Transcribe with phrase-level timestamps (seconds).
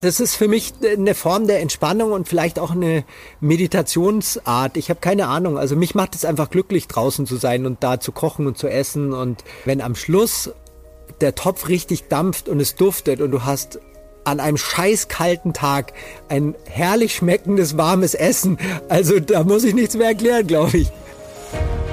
[0.00, 3.04] das ist für mich eine Form der Entspannung und vielleicht auch eine
[3.40, 4.76] Meditationsart.
[4.76, 5.58] Ich habe keine Ahnung.
[5.58, 8.68] Also mich macht es einfach glücklich, draußen zu sein und da zu kochen und zu
[8.68, 9.14] essen.
[9.14, 10.52] Und wenn am Schluss
[11.22, 13.80] der Topf richtig dampft und es duftet und du hast
[14.24, 15.94] an einem scheißkalten Tag
[16.28, 18.58] ein herrlich schmeckendes, warmes Essen.
[18.90, 20.92] Also da muss ich nichts mehr erklären, glaube ich.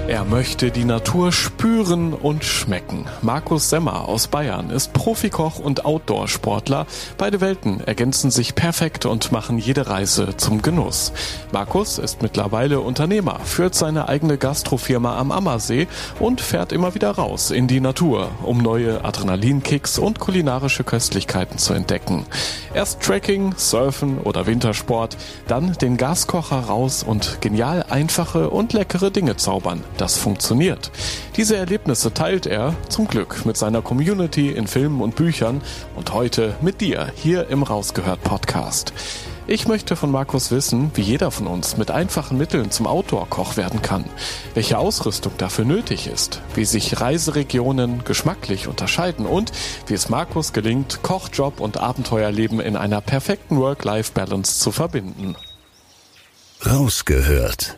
[0.06, 3.06] Er möchte die Natur spüren und schmecken.
[3.22, 6.88] Markus Semmer aus Bayern ist Profikoch und Outdoor-Sportler.
[7.18, 11.14] Beide Welten ergänzen sich perfekt und machen jede Reise zum Genuss.
[11.54, 15.88] Markus ist mittlerweile Unternehmer, führt seine eigene Gastrofirma am Ammersee
[16.20, 21.74] und fährt immer wieder raus in die Natur, um neue Adrenalinkicks und kulinarische Köstlichkeiten zu
[21.74, 22.26] entdecken.
[22.74, 25.16] Erst Trekking, Surfen oder Wintersport,
[25.48, 29.82] dann den Gaskocher raus und genial einfache und leckere Dinge zaubern.
[29.98, 30.92] Das funktioniert.
[31.38, 35.62] Diese Erlebnisse teilt er zum Glück mit seiner Community in Filmen und Büchern
[35.96, 38.94] und heute mit dir hier im Rausgehört Podcast.
[39.46, 43.82] Ich möchte von Markus wissen, wie jeder von uns mit einfachen Mitteln zum Outdoor-Koch werden
[43.82, 44.06] kann,
[44.54, 49.52] welche Ausrüstung dafür nötig ist, wie sich Reiseregionen geschmacklich unterscheiden und
[49.88, 55.36] wie es Markus gelingt, Kochjob und Abenteuerleben in einer perfekten Work-Life-Balance zu verbinden.
[56.66, 57.78] Rausgehört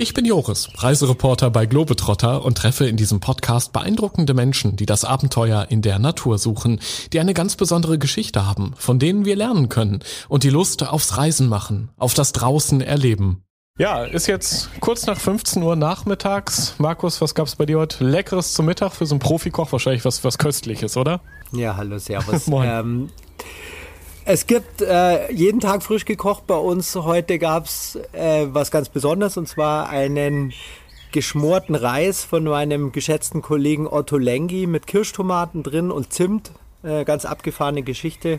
[0.00, 5.04] ich bin Joris, Reisereporter bei Globetrotter und treffe in diesem Podcast beeindruckende Menschen, die das
[5.04, 6.80] Abenteuer in der Natur suchen,
[7.12, 11.18] die eine ganz besondere Geschichte haben, von denen wir lernen können und die Lust aufs
[11.18, 13.42] Reisen machen, auf das draußen erleben.
[13.78, 16.76] Ja, ist jetzt kurz nach 15 Uhr nachmittags.
[16.78, 18.02] Markus, was gab's bei dir heute?
[18.02, 19.70] Leckeres zum Mittag für so einen Profikoch?
[19.70, 21.20] Wahrscheinlich was, was Köstliches, oder?
[21.52, 22.46] Ja, hallo, servus.
[22.46, 22.66] Moin.
[22.66, 23.10] Ähm,
[24.32, 26.94] es gibt äh, jeden Tag frisch gekocht bei uns.
[26.94, 30.52] Heute gab's äh, was ganz Besonderes und zwar einen
[31.10, 36.52] geschmorten Reis von meinem geschätzten Kollegen Otto Lengi mit Kirschtomaten drin und Zimt.
[36.84, 38.38] Äh, ganz abgefahrene Geschichte.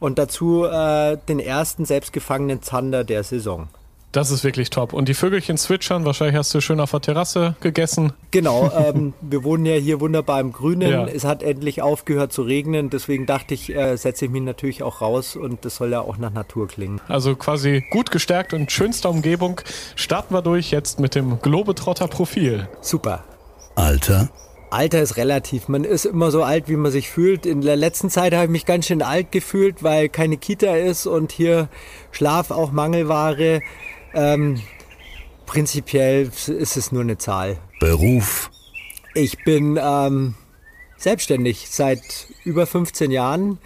[0.00, 3.68] Und dazu äh, den ersten selbstgefangenen Zander der Saison.
[4.18, 4.94] Das ist wirklich top.
[4.94, 8.12] Und die Vögelchen zwitschern, wahrscheinlich hast du schön auf der Terrasse gegessen.
[8.32, 10.90] Genau, ähm, wir wohnen ja hier wunderbar im Grünen.
[10.90, 11.06] Ja.
[11.06, 15.02] Es hat endlich aufgehört zu regnen, deswegen dachte ich, äh, setze ich mich natürlich auch
[15.02, 17.00] raus und das soll ja auch nach Natur klingen.
[17.06, 19.60] Also quasi gut gestärkt und schönster Umgebung.
[19.94, 22.68] Starten wir durch jetzt mit dem Globetrotter Profil.
[22.80, 23.22] Super.
[23.76, 24.30] Alter?
[24.70, 25.68] Alter ist relativ.
[25.68, 27.46] Man ist immer so alt, wie man sich fühlt.
[27.46, 31.06] In der letzten Zeit habe ich mich ganz schön alt gefühlt, weil keine Kita ist
[31.06, 31.68] und hier
[32.10, 33.62] Schlaf auch Mangelware.
[34.14, 34.60] Ähm,
[35.46, 37.58] prinzipiell ist es nur eine Zahl.
[37.80, 38.50] Beruf?
[39.14, 40.34] Ich bin ähm,
[40.96, 43.58] selbstständig seit über 15 Jahren.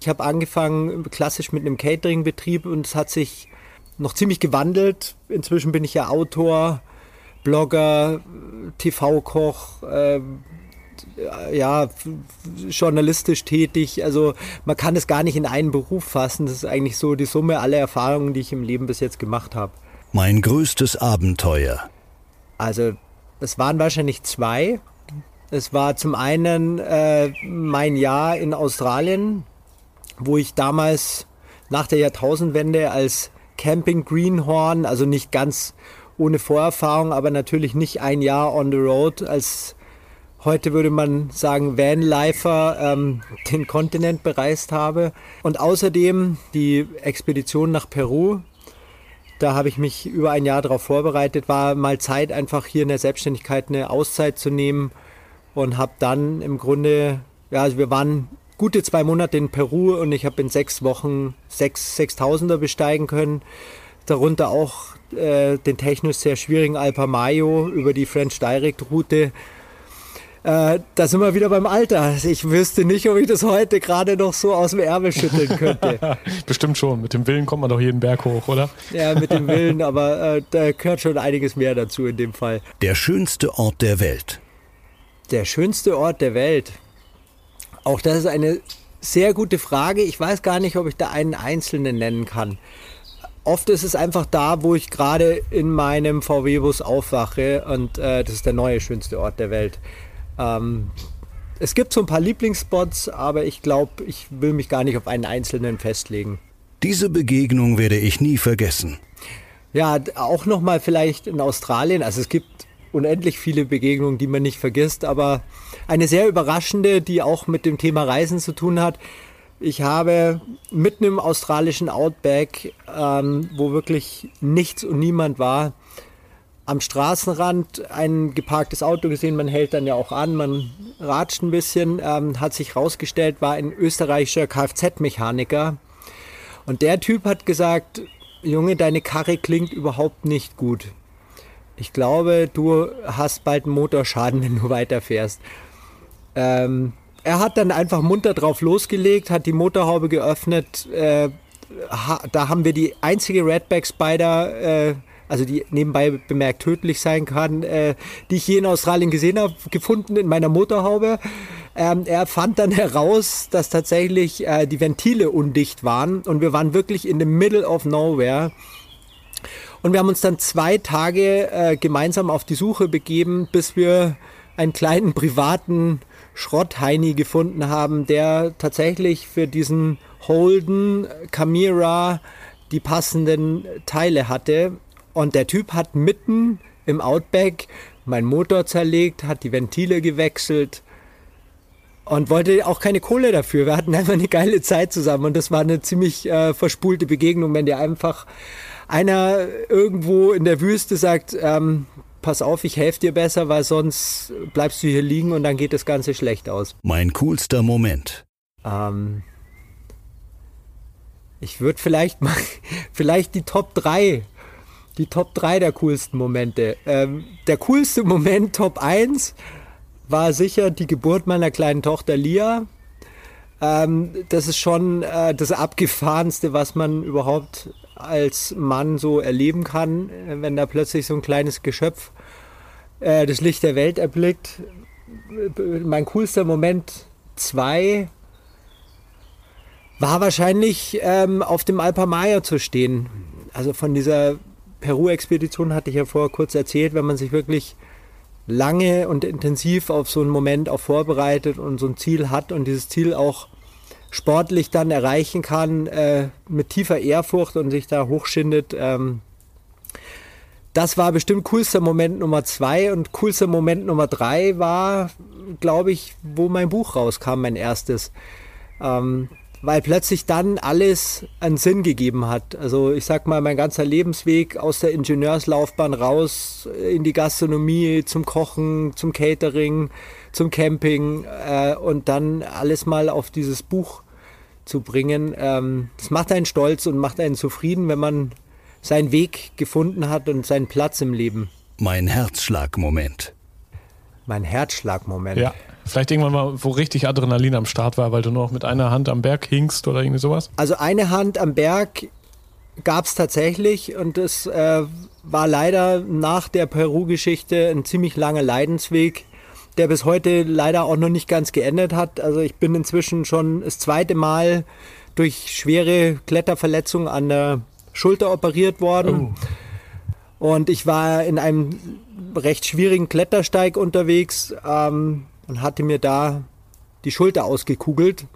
[0.00, 3.48] Ich habe angefangen klassisch mit einem Catering-Betrieb und es hat sich
[3.98, 5.16] noch ziemlich gewandelt.
[5.28, 6.80] Inzwischen bin ich ja Autor,
[7.42, 8.20] Blogger,
[8.78, 10.20] TV-Koch, äh,
[11.52, 11.88] ja,
[12.68, 14.04] journalistisch tätig.
[14.04, 16.46] Also man kann es gar nicht in einen Beruf fassen.
[16.46, 19.54] Das ist eigentlich so die Summe aller Erfahrungen, die ich im Leben bis jetzt gemacht
[19.54, 19.72] habe.
[20.12, 21.90] Mein größtes Abenteuer.
[22.56, 22.92] Also
[23.40, 24.80] es waren wahrscheinlich zwei.
[25.50, 29.44] Es war zum einen äh, mein Jahr in Australien,
[30.18, 31.26] wo ich damals
[31.70, 35.74] nach der Jahrtausendwende als Camping Greenhorn, also nicht ganz
[36.16, 39.76] ohne Vorerfahrung, aber natürlich nicht ein Jahr on the road als
[40.44, 45.12] heute würde man sagen Vanlifer ähm, den Kontinent bereist habe.
[45.42, 48.40] Und außerdem die Expedition nach Peru.
[49.38, 52.88] Da habe ich mich über ein Jahr darauf vorbereitet, war mal Zeit, einfach hier in
[52.88, 54.90] der Selbstständigkeit eine Auszeit zu nehmen
[55.54, 57.20] und habe dann im Grunde,
[57.52, 61.34] ja, also wir waren gute zwei Monate in Peru und ich habe in sechs Wochen
[61.46, 63.42] sechs Sechstausender besteigen können.
[64.06, 69.32] Darunter auch äh, den technisch sehr schwierigen Alpa Mayo über die French Direct Route
[70.44, 72.14] äh, da sind wir wieder beim Alter.
[72.22, 76.18] Ich wüsste nicht, ob ich das heute gerade noch so aus dem Ärmel schütteln könnte.
[76.46, 77.02] Bestimmt schon.
[77.02, 78.70] Mit dem Willen kommt man doch jeden Berg hoch, oder?
[78.92, 82.60] Ja, mit dem Willen, aber äh, da gehört schon einiges mehr dazu in dem Fall.
[82.82, 84.40] Der schönste Ort der Welt.
[85.30, 86.72] Der schönste Ort der Welt.
[87.84, 88.60] Auch das ist eine
[89.00, 90.02] sehr gute Frage.
[90.02, 92.58] Ich weiß gar nicht, ob ich da einen einzelnen nennen kann.
[93.44, 98.34] Oft ist es einfach da, wo ich gerade in meinem VW-Bus aufwache und äh, das
[98.34, 99.78] ist der neue schönste Ort der Welt.
[100.38, 100.90] Ähm,
[101.60, 105.08] es gibt so ein paar Lieblingsspots, aber ich glaube, ich will mich gar nicht auf
[105.08, 106.38] einen einzelnen festlegen.
[106.82, 108.98] Diese Begegnung werde ich nie vergessen.
[109.72, 112.02] Ja, auch nochmal vielleicht in Australien.
[112.02, 112.46] Also es gibt
[112.92, 115.42] unendlich viele Begegnungen, die man nicht vergisst, aber
[115.88, 118.98] eine sehr überraschende, die auch mit dem Thema Reisen zu tun hat.
[119.60, 120.40] Ich habe
[120.70, 125.72] mitten im australischen Outback, ähm, wo wirklich nichts und niemand war,
[126.68, 129.36] am Straßenrand ein geparktes Auto gesehen.
[129.36, 130.70] Man hält dann ja auch an, man
[131.00, 131.98] ratscht ein bisschen.
[132.04, 135.78] Ähm, hat sich herausgestellt, war ein österreichischer Kfz-Mechaniker.
[136.66, 138.02] Und der Typ hat gesagt,
[138.42, 140.88] Junge, deine Karre klingt überhaupt nicht gut.
[141.76, 145.40] Ich glaube, du hast bald einen Motorschaden, wenn du weiterfährst.
[146.34, 146.92] Ähm,
[147.24, 150.86] er hat dann einfach munter drauf losgelegt, hat die Motorhaube geöffnet.
[150.92, 151.30] Äh,
[151.88, 154.94] ha, da haben wir die einzige Redback Spider, äh,
[155.28, 157.94] also die nebenbei bemerkt tödlich sein kann, äh,
[158.30, 161.18] die ich je in Australien gesehen habe, gefunden in meiner Motorhaube.
[161.76, 166.74] Ähm, er fand dann heraus, dass tatsächlich äh, die Ventile undicht waren und wir waren
[166.74, 168.52] wirklich in the middle of nowhere.
[169.82, 174.16] Und wir haben uns dann zwei Tage äh, gemeinsam auf die Suche begeben, bis wir
[174.56, 176.00] einen kleinen privaten
[176.34, 182.20] Schrottheini gefunden haben, der tatsächlich für diesen Holden Camira
[182.72, 184.72] die passenden Teile hatte.
[185.18, 187.66] Und der Typ hat mitten im Outback
[188.04, 190.84] meinen Motor zerlegt, hat die Ventile gewechselt
[192.04, 193.66] und wollte auch keine Kohle dafür.
[193.66, 197.52] Wir hatten einfach eine geile Zeit zusammen und das war eine ziemlich äh, verspulte Begegnung,
[197.52, 198.26] wenn dir einfach
[198.86, 201.86] einer irgendwo in der Wüste sagt, ähm,
[202.22, 205.72] pass auf, ich helfe dir besser, weil sonst bleibst du hier liegen und dann geht
[205.72, 206.76] das Ganze schlecht aus.
[206.84, 208.24] Mein coolster Moment.
[208.64, 209.24] Ähm,
[211.40, 212.36] ich würde vielleicht mal,
[212.92, 214.22] vielleicht die Top 3,
[214.98, 216.76] die Top 3 der coolsten Momente.
[216.84, 219.34] Ähm, der coolste Moment, Top 1,
[220.08, 222.66] war sicher die Geburt meiner kleinen Tochter Lia.
[223.60, 230.10] Ähm, das ist schon äh, das Abgefahrenste, was man überhaupt als Mann so erleben kann,
[230.26, 232.12] wenn da plötzlich so ein kleines Geschöpf
[233.00, 234.62] äh, das Licht der Welt erblickt.
[235.56, 237.06] Mein coolster Moment
[237.36, 238.08] 2
[239.98, 243.08] war wahrscheinlich ähm, auf dem Alpamaya zu stehen.
[243.52, 244.36] Also von dieser
[244.80, 247.76] Peru-Expedition hatte ich ja vorher kurz erzählt, wenn man sich wirklich
[248.46, 252.64] lange und intensiv auf so einen Moment auch vorbereitet und so ein Ziel hat und
[252.64, 253.48] dieses Ziel auch
[254.10, 258.74] sportlich dann erreichen kann, äh, mit tiefer Ehrfurcht und sich da hochschindet.
[258.76, 259.20] Ähm,
[260.72, 265.10] das war bestimmt coolster Moment Nummer zwei und coolster Moment Nummer drei war,
[265.60, 268.12] glaube ich, wo mein Buch rauskam, mein erstes.
[268.80, 269.28] Ähm,
[269.62, 272.56] weil plötzlich dann alles einen Sinn gegeben hat.
[272.56, 278.24] Also ich sag mal, mein ganzer Lebensweg aus der Ingenieurslaufbahn raus in die Gastronomie, zum
[278.24, 279.90] Kochen, zum Catering,
[280.32, 284.02] zum Camping äh, und dann alles mal auf dieses Buch
[284.64, 285.34] zu bringen.
[285.36, 288.32] Ähm, das macht einen stolz und macht einen zufrieden, wenn man
[288.80, 291.50] seinen Weg gefunden hat und seinen Platz im Leben.
[291.78, 293.34] Mein Herzschlagmoment.
[294.26, 295.38] Mein Herzschlagmoment.
[295.38, 295.54] Ja.
[295.88, 298.90] Vielleicht irgendwann mal, wo richtig Adrenalin am Start war, weil du nur noch mit einer
[298.90, 300.50] Hand am Berg hingst oder irgendwie sowas?
[300.56, 302.08] Also eine Hand am Berg
[302.84, 304.82] gab es tatsächlich und es äh,
[305.24, 309.24] war leider nach der Peru-Geschichte ein ziemlich langer Leidensweg
[309.78, 312.20] der bis heute leider auch noch nicht ganz geendet hat.
[312.20, 314.64] Also ich bin inzwischen schon das zweite Mal
[315.14, 317.60] durch schwere Kletterverletzungen an der
[317.92, 319.36] Schulter operiert worden.
[320.40, 320.50] Oh.
[320.50, 321.70] Und ich war in einem
[322.36, 326.44] recht schwierigen Klettersteig unterwegs ähm, und hatte mir da
[327.04, 328.26] die Schulter ausgekugelt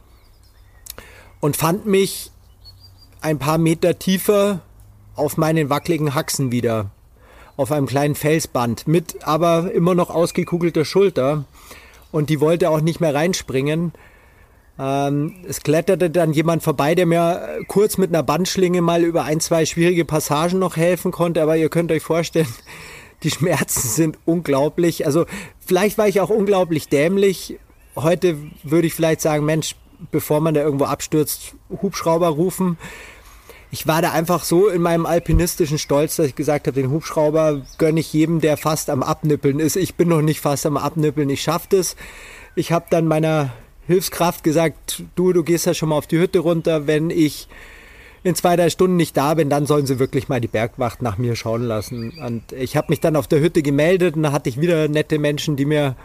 [1.41, 2.33] und fand mich
[3.21, 4.61] ein paar Meter tiefer
[5.15, 6.91] auf meinen wackeligen Haxen wieder
[7.57, 11.45] auf einem kleinen Felsband mit aber immer noch ausgekugelter Schulter.
[12.11, 13.93] Und die wollte auch nicht mehr reinspringen.
[14.79, 19.41] Ähm, es kletterte dann jemand vorbei, der mir kurz mit einer Bandschlinge mal über ein,
[19.41, 21.43] zwei schwierige Passagen noch helfen konnte.
[21.43, 22.53] Aber ihr könnt euch vorstellen,
[23.23, 25.07] die Schmerzen sind unglaublich.
[25.07, 25.27] Also
[25.65, 27.59] vielleicht war ich auch unglaublich dämlich.
[27.97, 29.77] Heute würde ich vielleicht sagen, Mensch,
[30.11, 32.79] bevor man da irgendwo abstürzt, Hubschrauber rufen
[33.73, 37.63] ich war da einfach so in meinem alpinistischen Stolz, dass ich gesagt habe, den Hubschrauber
[37.79, 39.77] gönne ich jedem, der fast am Abnippeln ist.
[39.77, 41.97] Ich bin noch nicht fast am Abnippeln, ich schaffe das.
[42.55, 43.55] Ich habe dann meiner
[43.87, 47.49] Hilfskraft gesagt, du, du gehst ja schon mal auf die Hütte runter, wenn ich
[48.25, 51.19] in zwei, drei Stunden nicht da bin, dann sollen sie wirklich mal die Bergwacht nach
[51.19, 52.13] mir schauen lassen.
[52.25, 55.19] Und ich habe mich dann auf der Hütte gemeldet und da hatte ich wieder nette
[55.19, 55.97] Menschen, die mir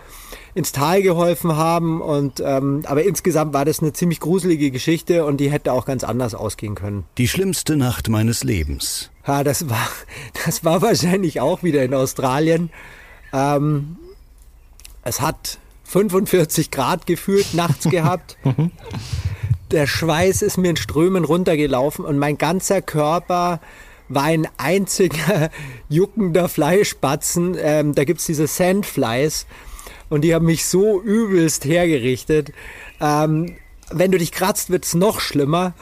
[0.56, 2.02] ins Tal geholfen haben.
[2.02, 6.04] Und ähm, aber insgesamt war das eine ziemlich gruselige Geschichte und die hätte auch ganz
[6.04, 7.04] anders ausgehen können.
[7.20, 9.12] Die schlimmste Nacht meines Lebens.
[9.28, 9.88] Ja, das war,
[10.46, 12.72] das war wahrscheinlich auch wieder in Australien.
[13.32, 13.98] Ähm,
[15.04, 18.38] es hat 45 Grad gefühlt nachts gehabt.
[19.72, 23.60] Der Schweiß ist mir in Strömen runtergelaufen und mein ganzer Körper
[24.08, 25.50] war ein einziger
[25.90, 27.58] juckender Fleischbatzen.
[27.60, 29.46] Ähm, da gibt es diese Sandflies
[30.10, 32.54] und die haben mich so übelst hergerichtet.
[33.02, 33.58] Ähm,
[33.92, 35.74] wenn du dich kratzt, wird es noch schlimmer.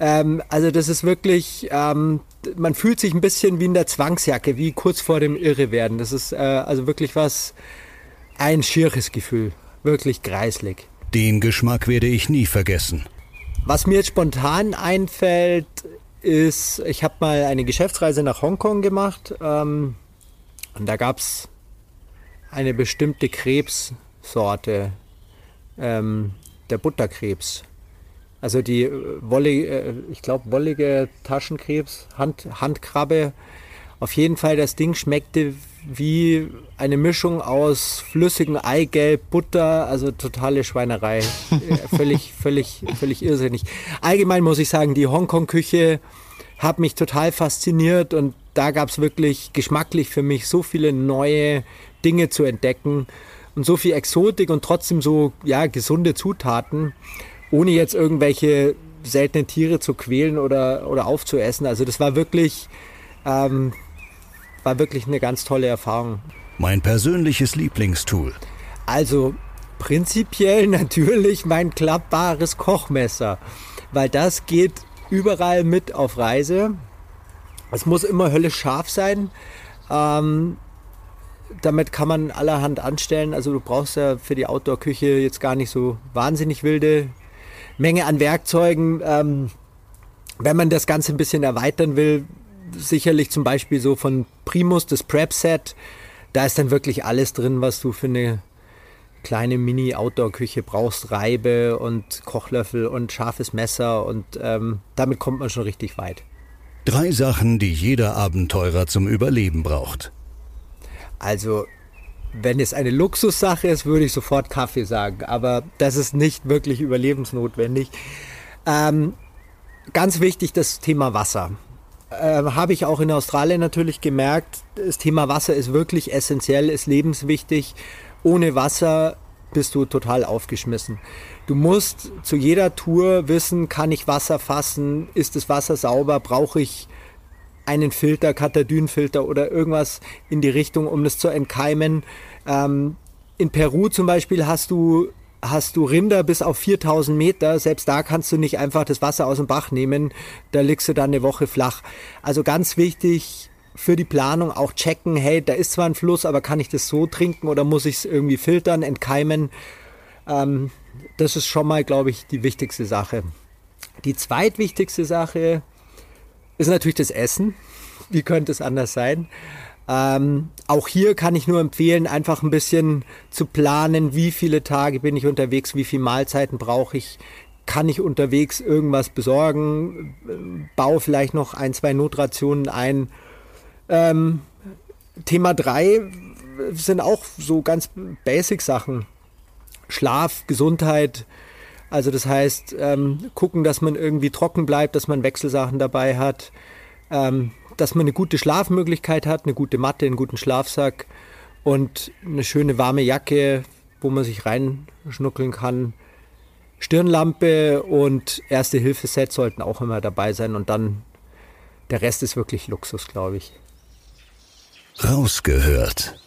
[0.00, 2.20] Ähm, also das ist wirklich, ähm,
[2.56, 5.98] man fühlt sich ein bisschen wie in der Zwangsjacke, wie kurz vor dem Irrewerden.
[5.98, 7.54] Das ist äh, also wirklich was,
[8.36, 9.52] ein schieres Gefühl,
[9.84, 10.88] wirklich greislig.
[11.14, 13.04] Den Geschmack werde ich nie vergessen.
[13.66, 15.66] Was mir jetzt spontan einfällt,
[16.22, 19.96] ist, ich habe mal eine Geschäftsreise nach Hongkong gemacht ähm,
[20.74, 21.48] und da gab es
[22.50, 24.92] eine bestimmte Krebssorte,
[25.78, 26.32] ähm,
[26.70, 27.62] der Butterkrebs.
[28.40, 33.32] Also die äh, wollige, äh, ich glaube, wollige Taschenkrebs, Hand, Handkrabbe.
[34.02, 35.54] Auf jeden Fall, das Ding schmeckte
[35.86, 41.20] wie eine Mischung aus flüssigem Eigelb, Butter, also totale Schweinerei.
[41.96, 43.62] Völlig, völlig, völlig irrsinnig.
[44.00, 46.00] Allgemein muss ich sagen, die Hongkong-Küche
[46.58, 51.62] hat mich total fasziniert und da gab es wirklich geschmacklich für mich so viele neue
[52.04, 53.06] Dinge zu entdecken
[53.54, 56.92] und so viel Exotik und trotzdem so ja, gesunde Zutaten
[57.52, 61.66] ohne jetzt irgendwelche seltenen Tiere zu quälen oder, oder aufzuessen.
[61.66, 62.68] Also das war wirklich,
[63.24, 63.72] ähm,
[64.62, 66.20] war wirklich eine ganz tolle Erfahrung.
[66.58, 68.34] Mein persönliches Lieblingstool.
[68.86, 69.34] Also
[69.78, 73.38] prinzipiell natürlich mein klappbares Kochmesser,
[73.92, 74.74] weil das geht
[75.10, 76.74] überall mit auf Reise.
[77.70, 79.30] Es muss immer höllisch scharf sein.
[79.90, 80.56] Ähm,
[81.60, 83.34] damit kann man allerhand anstellen.
[83.34, 87.08] Also du brauchst ja für die Outdoor-Küche jetzt gar nicht so wahnsinnig wilde
[87.78, 89.02] Menge an Werkzeugen.
[89.04, 89.50] Ähm,
[90.38, 92.24] wenn man das Ganze ein bisschen erweitern will,
[92.76, 95.74] sicherlich zum Beispiel so von Primus, das Prep-Set,
[96.32, 98.42] da ist dann wirklich alles drin, was du für eine
[99.22, 101.10] kleine Mini-Outdoor-Küche brauchst.
[101.10, 106.22] Reibe und Kochlöffel und scharfes Messer und ähm, damit kommt man schon richtig weit.
[106.84, 110.10] Drei Sachen, die jeder Abenteurer zum Überleben braucht.
[111.18, 111.66] Also
[112.32, 116.80] wenn es eine Luxussache ist, würde ich sofort Kaffee sagen, aber das ist nicht wirklich
[116.80, 117.90] überlebensnotwendig.
[118.66, 119.14] Ähm,
[119.92, 121.52] ganz wichtig das Thema Wasser.
[122.20, 126.86] Äh, Habe ich auch in Australien natürlich gemerkt, das Thema Wasser ist wirklich essentiell, ist
[126.86, 127.74] lebenswichtig.
[128.22, 129.16] Ohne Wasser
[129.52, 130.98] bist du total aufgeschmissen.
[131.46, 136.60] Du musst zu jeder Tour wissen, kann ich Wasser fassen, ist das Wasser sauber, brauche
[136.60, 136.88] ich
[137.66, 140.00] einen Filter, Katadynfilter oder irgendwas
[140.30, 142.02] in die Richtung, um das zu entkeimen.
[142.46, 142.96] Ähm,
[143.38, 145.08] in Peru zum Beispiel hast du
[145.42, 147.58] hast du Rinder bis auf 4000 Meter.
[147.58, 150.14] Selbst da kannst du nicht einfach das Wasser aus dem Bach nehmen.
[150.52, 151.82] Da liegst du dann eine Woche flach.
[152.22, 156.40] Also ganz wichtig für die Planung auch checken, hey, da ist zwar ein Fluss, aber
[156.40, 159.50] kann ich das so trinken oder muss ich es irgendwie filtern, entkeimen?
[160.28, 160.70] Ähm,
[161.16, 163.22] das ist schon mal, glaube ich, die wichtigste Sache.
[164.04, 165.62] Die zweitwichtigste Sache
[166.58, 167.54] ist natürlich das Essen.
[168.10, 169.28] Wie könnte es anders sein?
[169.88, 175.00] Ähm, auch hier kann ich nur empfehlen, einfach ein bisschen zu planen, wie viele Tage
[175.00, 177.18] bin ich unterwegs, wie viele Mahlzeiten brauche ich,
[177.66, 180.14] kann ich unterwegs irgendwas besorgen,
[180.76, 183.08] baue vielleicht noch ein, zwei Notrationen ein.
[183.88, 184.40] Ähm,
[185.24, 186.00] Thema 3
[186.72, 187.90] sind auch so ganz
[188.24, 189.06] Basic-Sachen.
[189.88, 191.26] Schlaf, Gesundheit,
[191.92, 196.50] also das heißt, ähm, gucken, dass man irgendwie trocken bleibt, dass man Wechselsachen dabei hat,
[197.10, 201.06] ähm, dass man eine gute Schlafmöglichkeit hat, eine gute Matte, einen guten Schlafsack
[201.64, 203.64] und eine schöne warme Jacke,
[204.00, 205.94] wo man sich reinschnuckeln kann.
[206.78, 211.02] Stirnlampe und Erste-Hilfe-Set sollten auch immer dabei sein und dann
[211.90, 213.52] der Rest ist wirklich Luxus, glaube ich.
[215.04, 216.18] Rausgehört.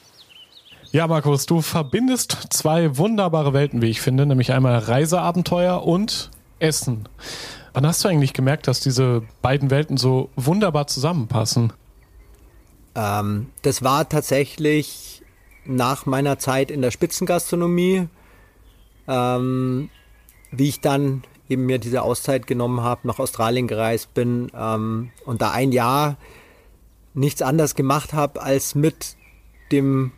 [0.91, 7.09] Ja, Markus, du verbindest zwei wunderbare Welten, wie ich finde, nämlich einmal Reiseabenteuer und Essen.
[7.75, 11.73] Wann hast du eigentlich gemerkt, dass diese beiden Welten so wunderbar zusammenpassen?
[12.95, 15.21] Ähm, das war tatsächlich
[15.65, 18.07] nach meiner Zeit in der Spitzengastronomie,
[19.09, 19.89] ähm,
[20.51, 25.41] wie ich dann eben mir diese Auszeit genommen habe, nach Australien gereist bin ähm, und
[25.41, 26.15] da ein Jahr
[27.13, 29.17] nichts anderes gemacht habe, als mit
[29.73, 30.13] dem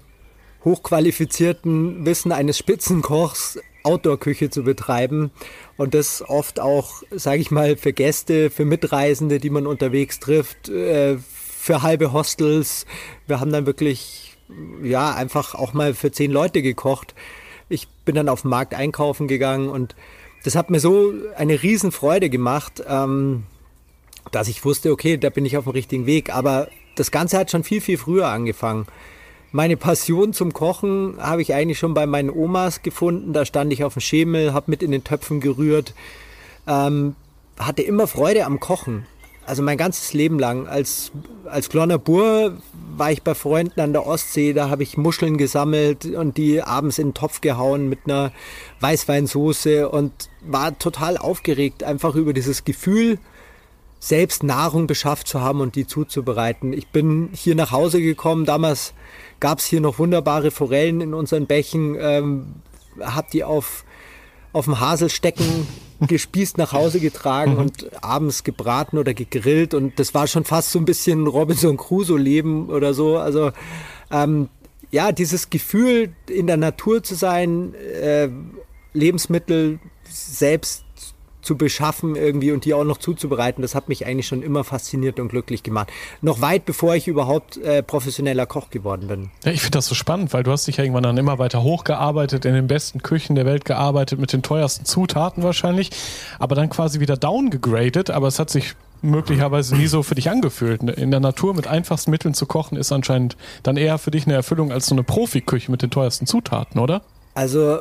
[0.64, 5.32] hochqualifizierten Wissen eines Spitzenkochs Outdoor-Küche zu betreiben
[5.78, 10.70] und das oft auch, sage ich mal, für Gäste, für Mitreisende, die man unterwegs trifft,
[10.70, 12.86] äh, für halbe Hostels.
[13.28, 14.38] Wir haben dann wirklich,
[14.84, 17.14] ja, einfach auch mal für zehn Leute gekocht.
[17.70, 19.96] Ich bin dann auf den Markt einkaufen gegangen und
[20.44, 23.44] das hat mir so eine Riesenfreude gemacht, ähm,
[24.32, 26.34] dass ich wusste, okay, da bin ich auf dem richtigen Weg.
[26.34, 28.88] Aber das Ganze hat schon viel, viel früher angefangen.
[29.52, 33.34] Meine Passion zum Kochen habe ich eigentlich schon bei meinen Omas gefunden.
[33.34, 35.94] Da stand ich auf dem Schemel, habe mit in den Töpfen gerührt,
[36.68, 37.16] ähm,
[37.58, 39.06] hatte immer Freude am Kochen.
[39.46, 40.68] Also mein ganzes Leben lang.
[40.68, 41.12] Als,
[41.46, 42.58] als kleiner Bur
[42.98, 47.00] war ich bei Freunden an der Ostsee, da habe ich Muscheln gesammelt und die abends
[47.00, 48.34] in den Topf gehauen mit einer
[48.82, 50.12] Weißweinsoße und
[50.42, 53.20] war total aufgeregt, einfach über dieses Gefühl,
[54.00, 56.74] selbst Nahrung beschafft zu haben und die zuzubereiten.
[56.74, 58.94] Ich bin hier nach Hause gekommen, damals
[59.40, 62.56] gab es hier noch wunderbare Forellen in unseren Bächen, ähm,
[63.00, 63.86] hab die auf,
[64.54, 65.68] auf dem Haselstecken
[66.08, 67.60] gespießt nach Hause getragen mhm.
[67.60, 72.20] und abends gebraten oder gegrillt und das war schon fast so ein bisschen Robinson Crusoe
[72.20, 73.18] Leben oder so.
[73.18, 73.52] Also
[74.12, 74.50] ähm,
[74.92, 78.30] ja, dieses Gefühl in der Natur zu sein, äh,
[78.94, 80.86] Lebensmittel selbst
[81.48, 85.18] zu beschaffen irgendwie und die auch noch zuzubereiten, das hat mich eigentlich schon immer fasziniert
[85.18, 85.90] und glücklich gemacht.
[86.22, 89.30] Noch weit bevor ich überhaupt äh, professioneller Koch geworden bin.
[89.46, 91.64] Ja, ich finde das so spannend, weil du hast dich ja irgendwann dann immer weiter
[91.64, 95.92] hochgearbeitet, in den besten Küchen der Welt gearbeitet, mit den teuersten Zutaten wahrscheinlich,
[96.38, 100.84] aber dann quasi wieder downgegradet, aber es hat sich möglicherweise nie so für dich angefühlt.
[100.84, 104.34] In der Natur mit einfachsten Mitteln zu kochen ist anscheinend dann eher für dich eine
[104.34, 107.04] Erfüllung als so eine Profiküche mit den teuersten Zutaten, oder?
[107.36, 107.80] Also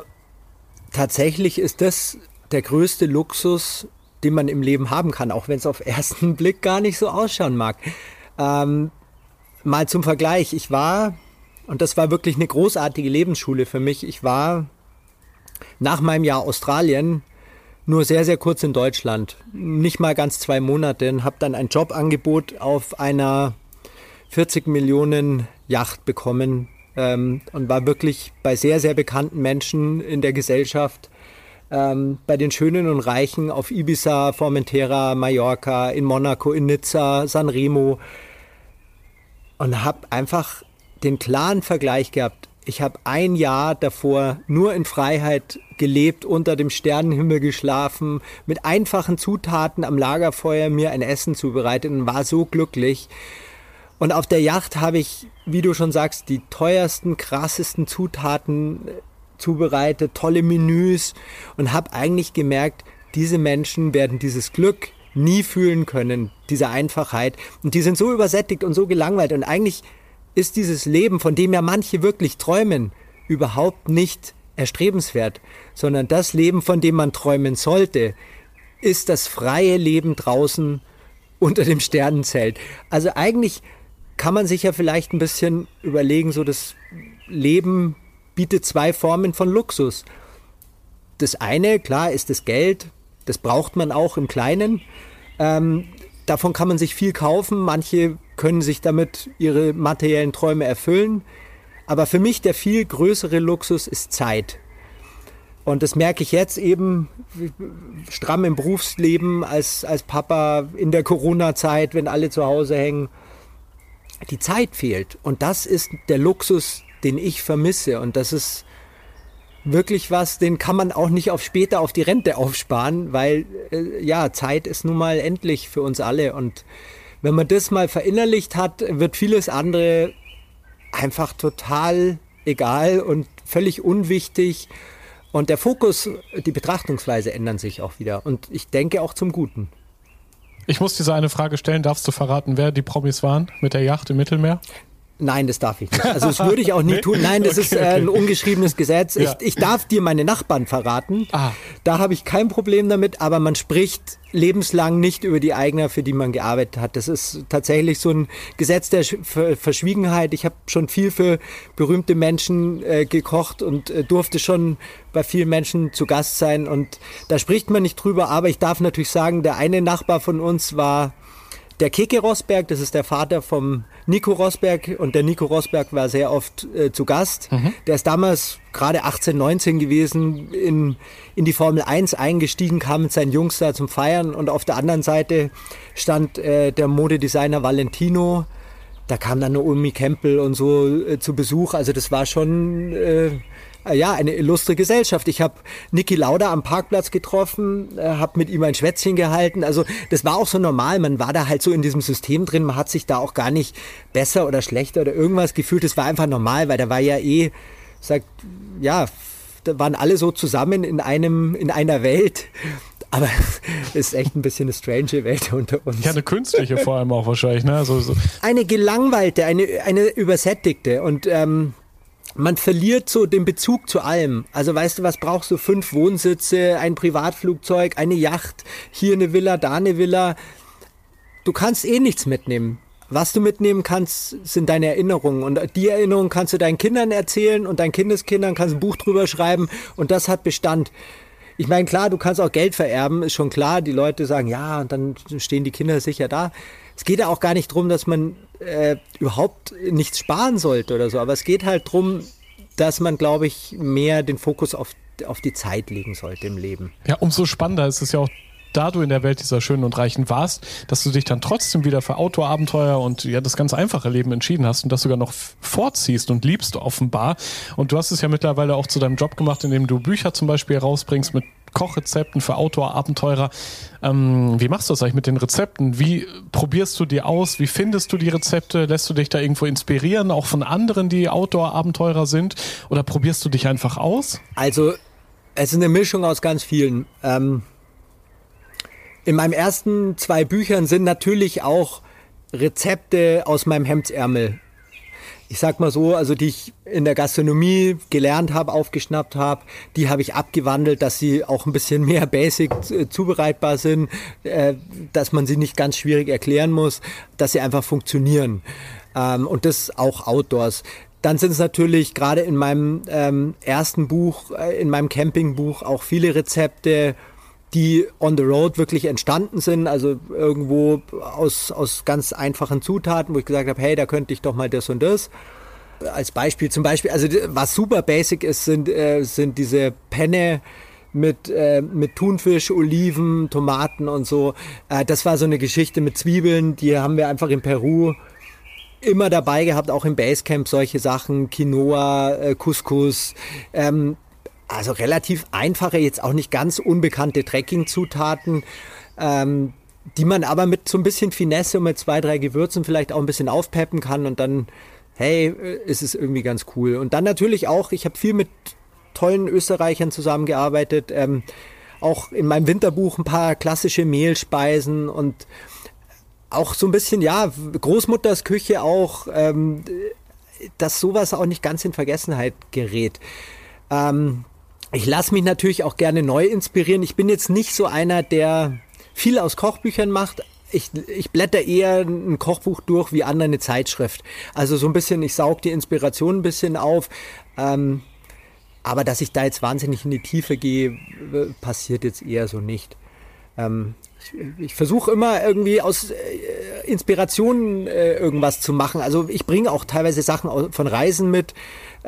[0.93, 2.17] tatsächlich ist das
[2.51, 3.87] der größte Luxus,
[4.23, 7.09] den man im Leben haben kann, auch wenn es auf ersten Blick gar nicht so
[7.09, 7.77] ausschauen mag.
[8.37, 8.91] Ähm,
[9.63, 11.15] mal zum Vergleich, ich war,
[11.67, 14.67] und das war wirklich eine großartige Lebensschule für mich, ich war
[15.79, 17.23] nach meinem Jahr Australien
[17.85, 21.69] nur sehr, sehr kurz in Deutschland, nicht mal ganz zwei Monate, und habe dann ein
[21.69, 23.53] Jobangebot auf einer
[24.29, 30.33] 40 Millionen Yacht bekommen ähm, und war wirklich bei sehr, sehr bekannten Menschen in der
[30.33, 31.09] Gesellschaft
[31.71, 37.49] ähm, bei den Schönen und Reichen auf Ibiza, Formentera, Mallorca, in Monaco, in Nizza, San
[37.49, 37.99] Remo
[39.57, 40.63] und habe einfach
[41.03, 42.49] den klaren Vergleich gehabt.
[42.65, 49.17] Ich habe ein Jahr davor nur in Freiheit gelebt, unter dem Sternenhimmel geschlafen, mit einfachen
[49.17, 53.07] Zutaten am Lagerfeuer mir ein Essen zubereitet und war so glücklich.
[53.99, 58.81] Und auf der Yacht habe ich, wie du schon sagst, die teuersten, krassesten Zutaten
[59.37, 61.13] zubereitet, tolle Menüs
[61.57, 62.83] und habe eigentlich gemerkt,
[63.15, 67.35] diese Menschen werden dieses Glück nie fühlen können, diese Einfachheit.
[67.63, 69.33] Und die sind so übersättigt und so gelangweilt.
[69.33, 69.81] Und eigentlich
[70.35, 72.91] ist dieses Leben, von dem ja manche wirklich träumen,
[73.27, 75.41] überhaupt nicht erstrebenswert,
[75.73, 78.15] sondern das Leben, von dem man träumen sollte,
[78.81, 80.81] ist das freie Leben draußen
[81.39, 82.59] unter dem Sternenzelt.
[82.89, 83.61] Also eigentlich
[84.17, 86.75] kann man sich ja vielleicht ein bisschen überlegen, so das
[87.27, 87.95] Leben
[88.37, 90.05] bietet zwei Formen von Luxus.
[91.17, 92.91] Das eine, klar, ist das Geld.
[93.25, 94.79] Das braucht man auch im Kleinen.
[95.39, 95.85] Ähm,
[96.27, 97.57] davon kann man sich viel kaufen.
[97.57, 101.23] Manche können sich damit ihre materiellen Träume erfüllen.
[101.87, 104.59] Aber für mich der viel größere Luxus ist Zeit.
[105.65, 107.09] Und das merke ich jetzt eben
[108.07, 113.09] stramm im Berufsleben als, als Papa in der Corona-Zeit, wenn alle zu Hause hängen.
[114.29, 115.17] Die Zeit fehlt.
[115.23, 117.99] Und das ist der Luxus, den ich vermisse.
[117.99, 118.65] Und das ist
[119.63, 124.03] wirklich was, den kann man auch nicht auf später auf die Rente aufsparen, weil äh,
[124.03, 126.33] ja, Zeit ist nun mal endlich für uns alle.
[126.33, 126.65] Und
[127.21, 130.13] wenn man das mal verinnerlicht hat, wird vieles andere
[130.91, 134.69] einfach total egal und völlig unwichtig.
[135.31, 138.25] Und der Fokus, die Betrachtungsweise ändern sich auch wieder.
[138.25, 139.69] Und ich denke auch zum Guten.
[140.65, 141.83] Ich muss dir eine Frage stellen.
[141.83, 144.59] Darfst du verraten, wer die Promis waren mit der Yacht im Mittelmeer?
[145.19, 146.05] Nein, das darf ich nicht.
[146.05, 147.01] Also das würde ich auch nie nee?
[147.01, 147.19] tun.
[147.21, 149.15] Nein, das okay, ist äh, ein ungeschriebenes Gesetz.
[149.15, 149.35] Ja.
[149.39, 151.27] Ich, ich darf dir meine Nachbarn verraten.
[151.31, 151.51] Ah.
[151.83, 156.03] Da habe ich kein Problem damit, aber man spricht lebenslang nicht über die Eigner, für
[156.03, 156.95] die man gearbeitet hat.
[156.95, 158.27] Das ist tatsächlich so ein
[158.57, 160.33] Gesetz der Verschwiegenheit.
[160.33, 161.39] Ich habe schon viel für
[161.75, 164.77] berühmte Menschen äh, gekocht und äh, durfte schon
[165.13, 168.81] bei vielen Menschen zu Gast sein und da spricht man nicht drüber, aber ich darf
[168.81, 171.13] natürlich sagen, der eine Nachbar von uns war
[171.79, 176.09] der Keke Rosberg, das ist der Vater vom Nico Rosberg und der Nico Rosberg war
[176.09, 177.51] sehr oft äh, zu Gast.
[177.51, 177.73] Mhm.
[177.85, 180.95] Der ist damals gerade 18, 19 gewesen, in,
[181.35, 184.77] in die Formel 1 eingestiegen, kam mit seinen Jungs da zum Feiern und auf der
[184.77, 185.51] anderen Seite
[185.93, 188.45] stand äh, der Modedesigner Valentino.
[189.05, 191.75] Da kam dann Naomi Campbell und so äh, zu Besuch.
[191.75, 193.39] Also das war schon äh,
[193.93, 195.27] ja, eine illustre Gesellschaft.
[195.27, 195.55] Ich habe
[195.91, 199.63] Niki Lauda am Parkplatz getroffen, äh, habe mit ihm ein Schwätzchen gehalten.
[199.63, 200.99] Also das war auch so normal.
[200.99, 202.63] Man war da halt so in diesem System drin.
[202.63, 203.75] Man hat sich da auch gar nicht
[204.13, 205.83] besser oder schlechter oder irgendwas gefühlt.
[205.83, 207.51] Es war einfach normal, weil da war ja eh,
[207.99, 208.25] sagt,
[208.79, 209.07] ja,
[209.63, 212.45] da waren alle so zusammen in einem, in einer Welt.
[213.11, 213.29] aber
[213.93, 216.03] ist echt ein bisschen eine strange Welt unter uns.
[216.03, 217.63] Ja, eine künstliche vor allem auch wahrscheinlich.
[217.63, 217.85] Ne?
[217.85, 218.15] So, so.
[218.41, 221.73] Eine gelangweilte, eine, eine übersättigte und ähm,
[222.37, 224.45] man verliert so den Bezug zu allem.
[224.53, 225.57] Also weißt du, was brauchst du?
[225.57, 230.35] Fünf Wohnsitze, ein Privatflugzeug, eine Yacht, hier eine Villa, da eine Villa.
[231.43, 232.79] Du kannst eh nichts mitnehmen.
[233.09, 235.41] Was du mitnehmen kannst, sind deine Erinnerungen.
[235.41, 239.27] Und die Erinnerungen kannst du deinen Kindern erzählen und deinen Kindeskindern kannst ein Buch drüber
[239.27, 240.91] schreiben und das hat Bestand.
[241.59, 243.81] Ich meine, klar, du kannst auch Geld vererben, ist schon klar.
[243.81, 246.51] Die Leute sagen, ja, und dann stehen die Kinder sicher da.
[246.95, 251.09] Es geht ja auch gar nicht darum, dass man äh, überhaupt nichts sparen sollte oder
[251.09, 252.23] so, aber es geht halt darum,
[252.75, 254.91] dass man, glaube ich, mehr den Fokus auf,
[255.25, 256.93] auf die Zeit legen sollte im Leben.
[257.07, 258.29] Ja, umso spannender ist es ja auch
[258.73, 261.83] da du in der Welt dieser Schönen und Reichen warst, dass du dich dann trotzdem
[261.83, 265.33] wieder für Outdoor-Abenteuer und ja das ganz einfache Leben entschieden hast und das sogar noch
[265.33, 267.37] vorziehst und liebst offenbar.
[267.75, 270.47] Und du hast es ja mittlerweile auch zu deinem Job gemacht, indem du Bücher zum
[270.47, 271.43] Beispiel herausbringst mit
[271.77, 273.51] Kochrezepten für Outdoor-Abenteurer.
[274.01, 275.99] Ähm, wie machst du das eigentlich mit den Rezepten?
[275.99, 277.59] Wie probierst du die aus?
[277.59, 278.85] Wie findest du die Rezepte?
[278.85, 282.55] Lässt du dich da irgendwo inspirieren, auch von anderen, die Outdoor-Abenteurer sind?
[282.89, 284.41] Oder probierst du dich einfach aus?
[284.55, 284.93] Also,
[285.53, 287.05] es ist eine Mischung aus ganz vielen.
[287.21, 287.61] Ähm,
[289.23, 292.01] in meinen ersten zwei Büchern sind natürlich auch
[292.53, 294.59] Rezepte aus meinem Hemdsärmel.
[295.49, 299.61] Ich sag mal so, also die ich in der Gastronomie gelernt habe, aufgeschnappt habe,
[299.95, 302.71] die habe ich abgewandelt, dass sie auch ein bisschen mehr basic
[303.09, 304.09] zubereitbar sind,
[304.43, 304.75] äh,
[305.13, 307.01] dass man sie nicht ganz schwierig erklären muss,
[307.37, 308.61] dass sie einfach funktionieren.
[309.15, 310.83] Ähm, und das auch outdoors.
[311.21, 316.03] Dann sind es natürlich gerade in meinem ähm, ersten Buch, äh, in meinem Campingbuch auch
[316.03, 317.15] viele Rezepte,
[317.73, 323.39] die on the road wirklich entstanden sind, also irgendwo aus, aus ganz einfachen Zutaten, wo
[323.39, 325.29] ich gesagt habe, hey, da könnte ich doch mal das und das.
[326.13, 330.61] Als Beispiel zum Beispiel, also was super basic ist, sind, äh, sind diese Penne
[331.11, 334.53] mit, äh, mit Thunfisch, Oliven, Tomaten und so.
[334.89, 338.13] Äh, das war so eine Geschichte mit Zwiebeln, die haben wir einfach in Peru
[339.01, 343.33] immer dabei gehabt, auch im Basecamp solche Sachen, Quinoa, äh, Couscous.
[343.73, 344.17] Ähm,
[344.67, 348.63] also relativ einfache, jetzt auch nicht ganz unbekannte Trekking-Zutaten,
[349.17, 349.73] ähm,
[350.17, 353.19] die man aber mit so ein bisschen Finesse und mit zwei, drei Gewürzen vielleicht auch
[353.19, 354.67] ein bisschen aufpeppen kann und dann,
[355.15, 356.95] hey, äh, ist es irgendwie ganz cool.
[356.95, 358.49] Und dann natürlich auch, ich habe viel mit
[359.13, 361.43] tollen Österreichern zusammengearbeitet, ähm,
[361.99, 365.47] auch in meinem Winterbuch ein paar klassische Mehlspeisen und
[366.49, 367.51] auch so ein bisschen, ja,
[367.81, 369.83] Großmutters Küche auch, ähm,
[370.77, 373.19] dass sowas auch nicht ganz in Vergessenheit gerät.
[373.89, 374.45] Ähm,
[374.91, 377.03] ich lasse mich natürlich auch gerne neu inspirieren.
[377.03, 378.77] Ich bin jetzt nicht so einer, der
[379.13, 380.43] viel aus Kochbüchern macht.
[380.71, 384.23] Ich, ich blätter eher ein Kochbuch durch wie andere eine Zeitschrift.
[384.53, 387.09] Also so ein bisschen, ich saug die Inspiration ein bisschen auf.
[387.57, 388.01] Ähm,
[388.83, 390.97] aber dass ich da jetzt wahnsinnig in die Tiefe gehe,
[391.59, 392.95] passiert jetzt eher so nicht.
[393.57, 396.15] Ähm, ich, ich versuche immer irgendwie aus äh,
[396.85, 399.01] Inspirationen äh, irgendwas zu machen.
[399.01, 401.53] Also ich bringe auch teilweise Sachen von Reisen mit.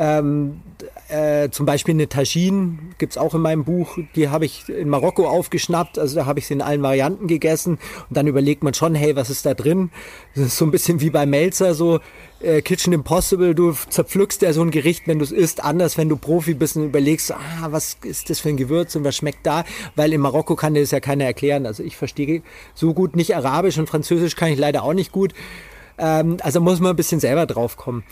[0.02, 0.62] Ähm,
[1.10, 5.28] äh, zum Beispiel eine Tagine gibt's auch in meinem Buch, die habe ich in Marokko
[5.28, 8.96] aufgeschnappt, also da habe ich sie in allen Varianten gegessen und dann überlegt man schon,
[8.96, 9.92] hey, was ist da drin?
[10.36, 12.00] Das ist so ein bisschen wie bei Melzer, so
[12.40, 16.08] äh, Kitchen Impossible, du zerpflückst ja so ein Gericht, wenn du es isst, anders, wenn
[16.08, 19.46] du Profi bist und überlegst, ah, was ist das für ein Gewürz und was schmeckt
[19.46, 19.66] da?
[19.98, 21.66] Weil in Marokko kann dir das ja keiner erklären.
[21.66, 22.42] Also ich verstehe
[22.74, 25.34] so gut nicht Arabisch und Französisch kann ich leider auch nicht gut.
[25.98, 28.04] Ähm, also muss man ein bisschen selber drauf kommen.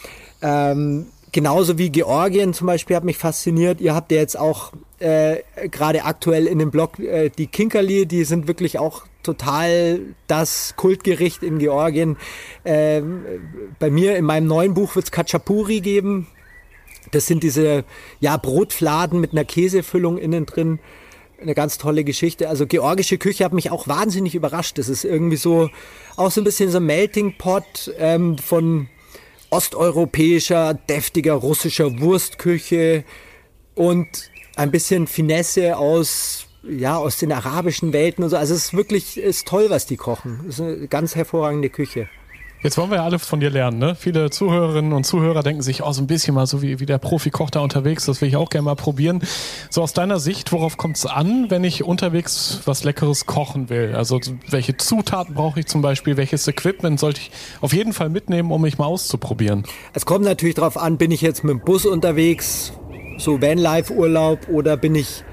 [0.41, 3.82] Ähm, genauso wie Georgien zum Beispiel hat mich fasziniert.
[3.82, 5.38] Ihr habt ja jetzt auch äh,
[5.70, 11.44] gerade aktuell in dem Blog äh, die Kinkerli, die sind wirklich auch total das Kultgericht
[11.44, 12.18] in Georgien.
[12.63, 13.02] Äh,
[13.80, 16.28] bei mir in meinem neuen Buch wird es Kachapuri geben.
[17.12, 17.84] Das sind diese
[18.20, 20.80] ja, Brotfladen mit einer Käsefüllung innen drin.
[21.40, 22.50] Eine ganz tolle Geschichte.
[22.50, 24.78] Also georgische Küche hat mich auch wahnsinnig überrascht.
[24.78, 25.70] Das ist irgendwie so
[26.16, 28.90] auch so ein bisschen so ein Melting Pot ähm, von
[29.50, 33.04] osteuropäischer, deftiger russischer Wurstküche
[33.76, 34.08] und
[34.56, 38.38] ein bisschen Finesse aus ja, aus den arabischen Welten und so.
[38.38, 40.42] Also es ist wirklich ist toll, was die kochen.
[40.50, 42.10] Es ist eine ganz hervorragende Küche.
[42.63, 43.93] Jetzt wollen wir ja alle von dir lernen, ne?
[43.93, 46.98] Viele Zuhörerinnen und Zuhörer denken sich, oh, so ein bisschen mal so wie, wie der
[46.98, 49.22] Profikoch da unterwegs, das will ich auch gerne mal probieren.
[49.70, 53.93] So aus deiner Sicht, worauf kommt es an, wenn ich unterwegs was Leckeres kochen will?
[53.96, 56.17] Also welche Zutaten brauche ich zum Beispiel?
[56.17, 59.63] Welches Equipment sollte ich auf jeden Fall mitnehmen, um mich mal auszuprobieren?
[59.93, 62.74] Es kommt natürlich darauf an, bin ich jetzt mit dem Bus unterwegs,
[63.20, 65.24] so Vanlife-Urlaub, oder bin ich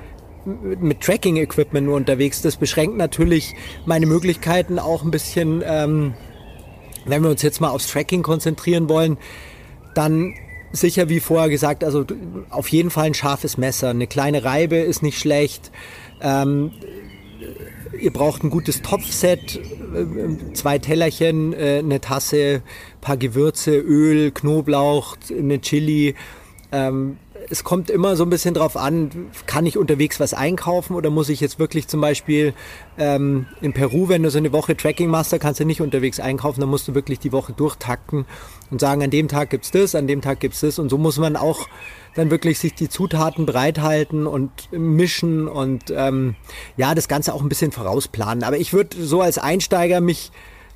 [0.45, 2.43] mit Tracking-Equipment nur unterwegs.
[2.43, 3.55] Das beschränkt natürlich
[3.87, 5.63] meine Möglichkeiten auch ein bisschen.
[5.67, 6.13] Ähm,
[7.05, 9.19] wenn wir uns jetzt mal aufs Tracking konzentrieren wollen,
[9.95, 10.35] dann
[10.73, 12.05] sicher wie vorher gesagt, also
[12.51, 13.91] auf jeden Fall ein scharfes Messer.
[13.91, 15.71] Eine kleine Reibe ist nicht schlecht.
[16.21, 16.73] Ähm,
[18.01, 22.63] ihr braucht ein gutes Topfset, äh, zwei Tellerchen, äh, eine Tasse,
[23.01, 26.15] paar Gewürze, Öl, Knoblauch, eine Chili.
[26.73, 27.19] Ähm,
[27.51, 31.29] es kommt immer so ein bisschen drauf an, kann ich unterwegs was einkaufen oder muss
[31.29, 32.55] ich jetzt wirklich zum Beispiel
[32.99, 36.21] ähm, in Peru, wenn du so eine Woche Tracking machst, da kannst du nicht unterwegs
[36.21, 38.27] einkaufen, dann musst du wirklich die Woche durchtakten
[38.71, 41.19] und sagen, an dem Tag gibt's das, an dem Tag gibt's das und so muss
[41.19, 41.69] man auch
[42.15, 46.37] dann wirklich sich die Zutaten bereithalten und mischen und ähm,
[46.77, 48.45] ja, das Ganze auch ein bisschen vorausplanen.
[48.45, 50.31] Aber ich würde so als Einsteiger mich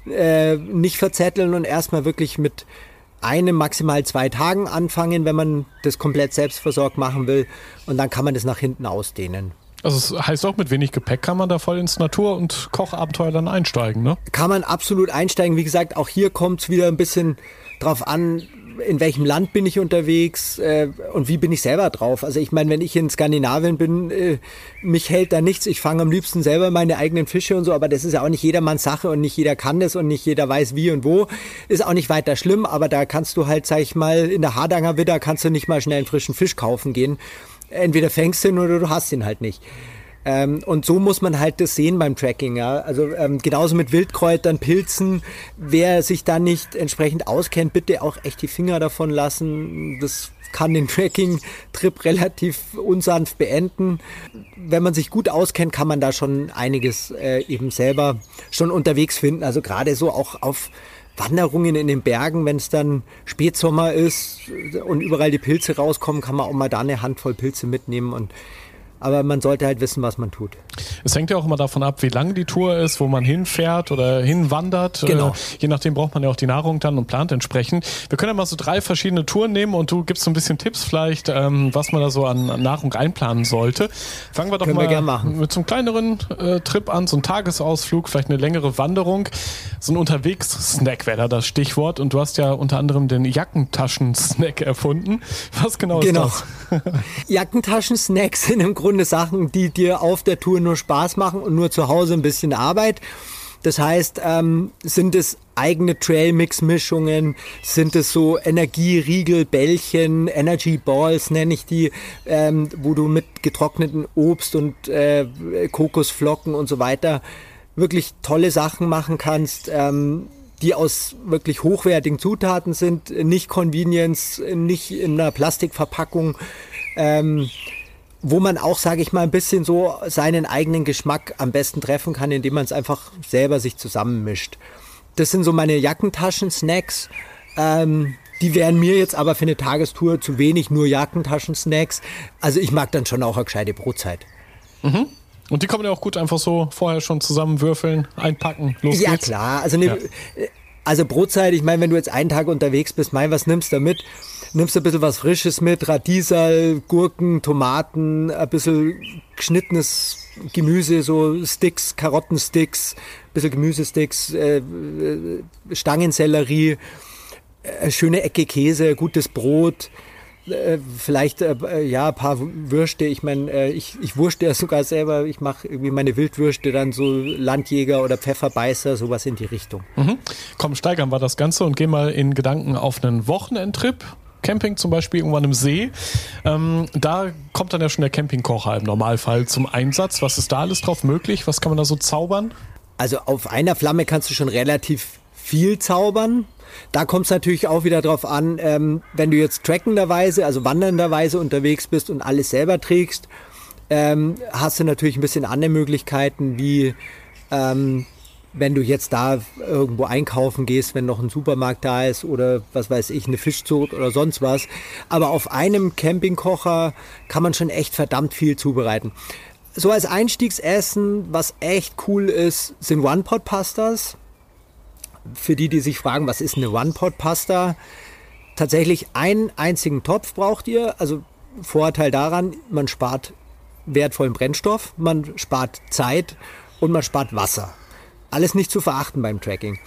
[0.07, 2.67] äh, nicht verzetteln und erstmal wirklich mit
[3.21, 7.47] einem, maximal zwei Tagen anfangen, wenn man das komplett selbstversorgt machen will.
[7.87, 9.53] Und dann kann man das nach hinten ausdehnen.
[9.83, 13.31] Also es heißt auch, mit wenig Gepäck kann man da voll ins Natur- und Kochabenteuer
[13.31, 14.19] dann einsteigen, ne?
[14.33, 15.57] Kann man absolut einsteigen.
[15.57, 17.37] Wie gesagt, auch hier kommt es wieder ein bisschen
[17.79, 18.43] drauf an,
[18.87, 22.25] in welchem Land bin ich unterwegs äh, und wie bin ich selber drauf.
[22.25, 24.39] Also ich meine, wenn ich in Skandinavien bin, äh,
[24.83, 25.67] mich hält da nichts.
[25.67, 28.29] Ich fange am liebsten selber meine eigenen Fische und so, aber das ist ja auch
[28.29, 31.27] nicht jedermanns Sache und nicht jeder kann das und nicht jeder weiß wie und wo.
[31.69, 34.55] Ist auch nicht weiter schlimm, aber da kannst du halt, sag ich mal, in der
[34.55, 37.19] Hardanger Widder kannst du nicht mal schnell einen frischen Fisch kaufen gehen.
[37.71, 39.63] Entweder fängst du ihn oder du hast ihn halt nicht.
[40.25, 42.57] Ähm, und so muss man halt das sehen beim Tracking.
[42.57, 42.81] Ja?
[42.81, 45.23] Also ähm, genauso mit Wildkräutern, Pilzen.
[45.57, 49.99] Wer sich da nicht entsprechend auskennt, bitte auch echt die Finger davon lassen.
[50.01, 54.01] Das kann den Tracking-Trip relativ unsanft beenden.
[54.57, 58.17] Wenn man sich gut auskennt, kann man da schon einiges äh, eben selber
[58.51, 59.45] schon unterwegs finden.
[59.45, 60.71] Also gerade so auch auf
[61.17, 64.41] Wanderungen in den Bergen, wenn es dann Spätsommer ist
[64.85, 68.33] und überall die Pilze rauskommen, kann man auch mal da eine Handvoll Pilze mitnehmen und
[69.01, 70.51] aber man sollte halt wissen, was man tut.
[71.05, 73.91] Es hängt ja auch immer davon ab, wie lang die Tour ist, wo man hinfährt
[73.91, 75.05] oder hinwandert.
[75.07, 75.31] Genau.
[75.31, 77.87] Äh, je nachdem braucht man ja auch die Nahrung dann und plant entsprechend.
[78.09, 80.59] Wir können ja mal so drei verschiedene Touren nehmen und du gibst so ein bisschen
[80.59, 83.89] Tipps vielleicht, ähm, was man da so an, an Nahrung einplanen sollte.
[84.33, 87.23] Fangen wir doch können mal wir mit so einem kleineren äh, Trip an, so ein
[87.23, 89.29] Tagesausflug, vielleicht eine längere Wanderung.
[89.81, 92.01] So ein Unterwegs-Snack wäre da das Stichwort.
[92.01, 95.23] Und du hast ja unter anderem den Jackentaschen-Snack erfunden.
[95.63, 96.27] Was genau, genau.
[96.27, 96.83] ist das?
[97.29, 101.55] Jackentaschen-Snacks sind im Grunde Grunde Sachen, die dir auf der Tour nur Spaß machen und
[101.55, 103.03] nur zu Hause ein bisschen Arbeit.
[103.63, 111.53] Das heißt, ähm, sind es eigene Trail-Mix-Mischungen, sind es so Energieriegel, Bällchen, Energy Balls nenne
[111.53, 111.93] ich die,
[112.25, 115.27] ähm, wo du mit getrockneten Obst und äh,
[115.71, 117.21] Kokosflocken und so weiter
[117.77, 120.29] wirklich tolle Sachen machen kannst, ähm,
[120.63, 126.39] die aus wirklich hochwertigen Zutaten sind, nicht Convenience, nicht in einer Plastikverpackung.
[126.97, 127.51] Ähm,
[128.23, 132.13] wo man auch, sage ich mal, ein bisschen so seinen eigenen Geschmack am besten treffen
[132.13, 134.59] kann, indem man es einfach selber sich zusammenmischt.
[135.17, 137.09] Das sind so meine Jackentaschen-Snacks.
[137.57, 142.03] Ähm, die wären mir jetzt aber für eine Tagestour zu wenig, nur Jackentaschen-Snacks.
[142.41, 144.27] Also ich mag dann schon auch eine gescheite Brotzeit.
[144.83, 145.07] Mhm.
[145.51, 149.13] Und die kann man ja auch gut einfach so vorher schon zusammenwürfeln, einpacken, los ja,
[149.13, 149.27] geht's.
[149.27, 149.63] klar.
[149.63, 149.97] Also, eine, ja.
[150.85, 153.77] also Brotzeit, ich meine, wenn du jetzt einen Tag unterwegs bist, mein, was nimmst du
[153.77, 154.05] damit?
[154.53, 159.01] Nimmst ein bisschen was Frisches mit, Radiesal, Gurken, Tomaten, ein bisschen
[159.37, 160.19] geschnittenes
[160.53, 166.77] Gemüse, so Sticks, Karottensticks, ein bisschen Gemüsesticks, äh, äh Stangensellerie,
[167.63, 169.91] äh, schöne Ecke Käse, gutes Brot,
[170.47, 173.05] äh, vielleicht ja ein paar Würste.
[173.05, 175.27] Ich meine, ich, ich wurste ja sogar selber.
[175.27, 179.83] Ich mache irgendwie meine Wildwürste dann so Landjäger oder Pfefferbeißer, sowas in die Richtung.
[179.97, 180.19] Mhm.
[180.57, 184.05] Komm, steigern wir das Ganze und gehen mal in Gedanken auf einen Wochenendtrip.
[184.43, 185.91] Camping zum Beispiel irgendwann im See.
[186.45, 190.23] Ähm, da kommt dann ja schon der Campingkocher im Normalfall zum Einsatz.
[190.23, 191.47] Was ist da alles drauf möglich?
[191.47, 192.53] Was kann man da so zaubern?
[192.97, 196.47] Also auf einer Flamme kannst du schon relativ viel zaubern.
[196.93, 201.39] Da kommt es natürlich auch wieder drauf an, ähm, wenn du jetzt trackenderweise, also wandernderweise
[201.39, 203.29] unterwegs bist und alles selber trägst,
[203.91, 206.95] ähm, hast du natürlich ein bisschen andere Möglichkeiten, wie
[207.51, 208.05] ähm,
[208.53, 212.91] wenn du jetzt da irgendwo einkaufen gehst, wenn noch ein Supermarkt da ist oder was
[212.91, 214.67] weiß ich, eine Fischzucht oder sonst was.
[215.09, 216.95] Aber auf einem Campingkocher
[217.29, 219.13] kann man schon echt verdammt viel zubereiten.
[219.75, 224.17] So als Einstiegsessen, was echt cool ist, sind One-Pot-Pastas.
[225.35, 227.77] Für die, die sich fragen, was ist eine One-Pot-Pasta?
[228.57, 231.01] Tatsächlich einen einzigen Topf braucht ihr.
[231.01, 231.23] Also
[231.63, 233.35] Vorteil daran, man spart
[233.87, 236.37] wertvollen Brennstoff, man spart Zeit
[236.81, 237.75] und man spart Wasser
[238.31, 239.79] alles nicht zu verachten beim Tracking.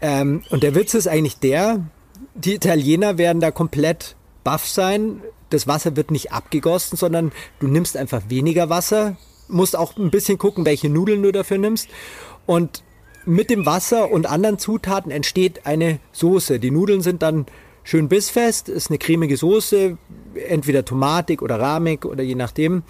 [0.00, 1.86] Ähm, und der Witz ist eigentlich der,
[2.34, 5.22] die Italiener werden da komplett baff sein.
[5.50, 9.16] Das Wasser wird nicht abgegossen, sondern du nimmst einfach weniger Wasser,
[9.48, 11.88] musst auch ein bisschen gucken, welche Nudeln du dafür nimmst.
[12.46, 12.82] Und
[13.24, 16.60] mit dem Wasser und anderen Zutaten entsteht eine Soße.
[16.60, 17.46] Die Nudeln sind dann
[17.84, 19.96] schön bissfest, ist eine cremige Soße,
[20.48, 22.82] entweder tomatig oder rahmig oder je nachdem.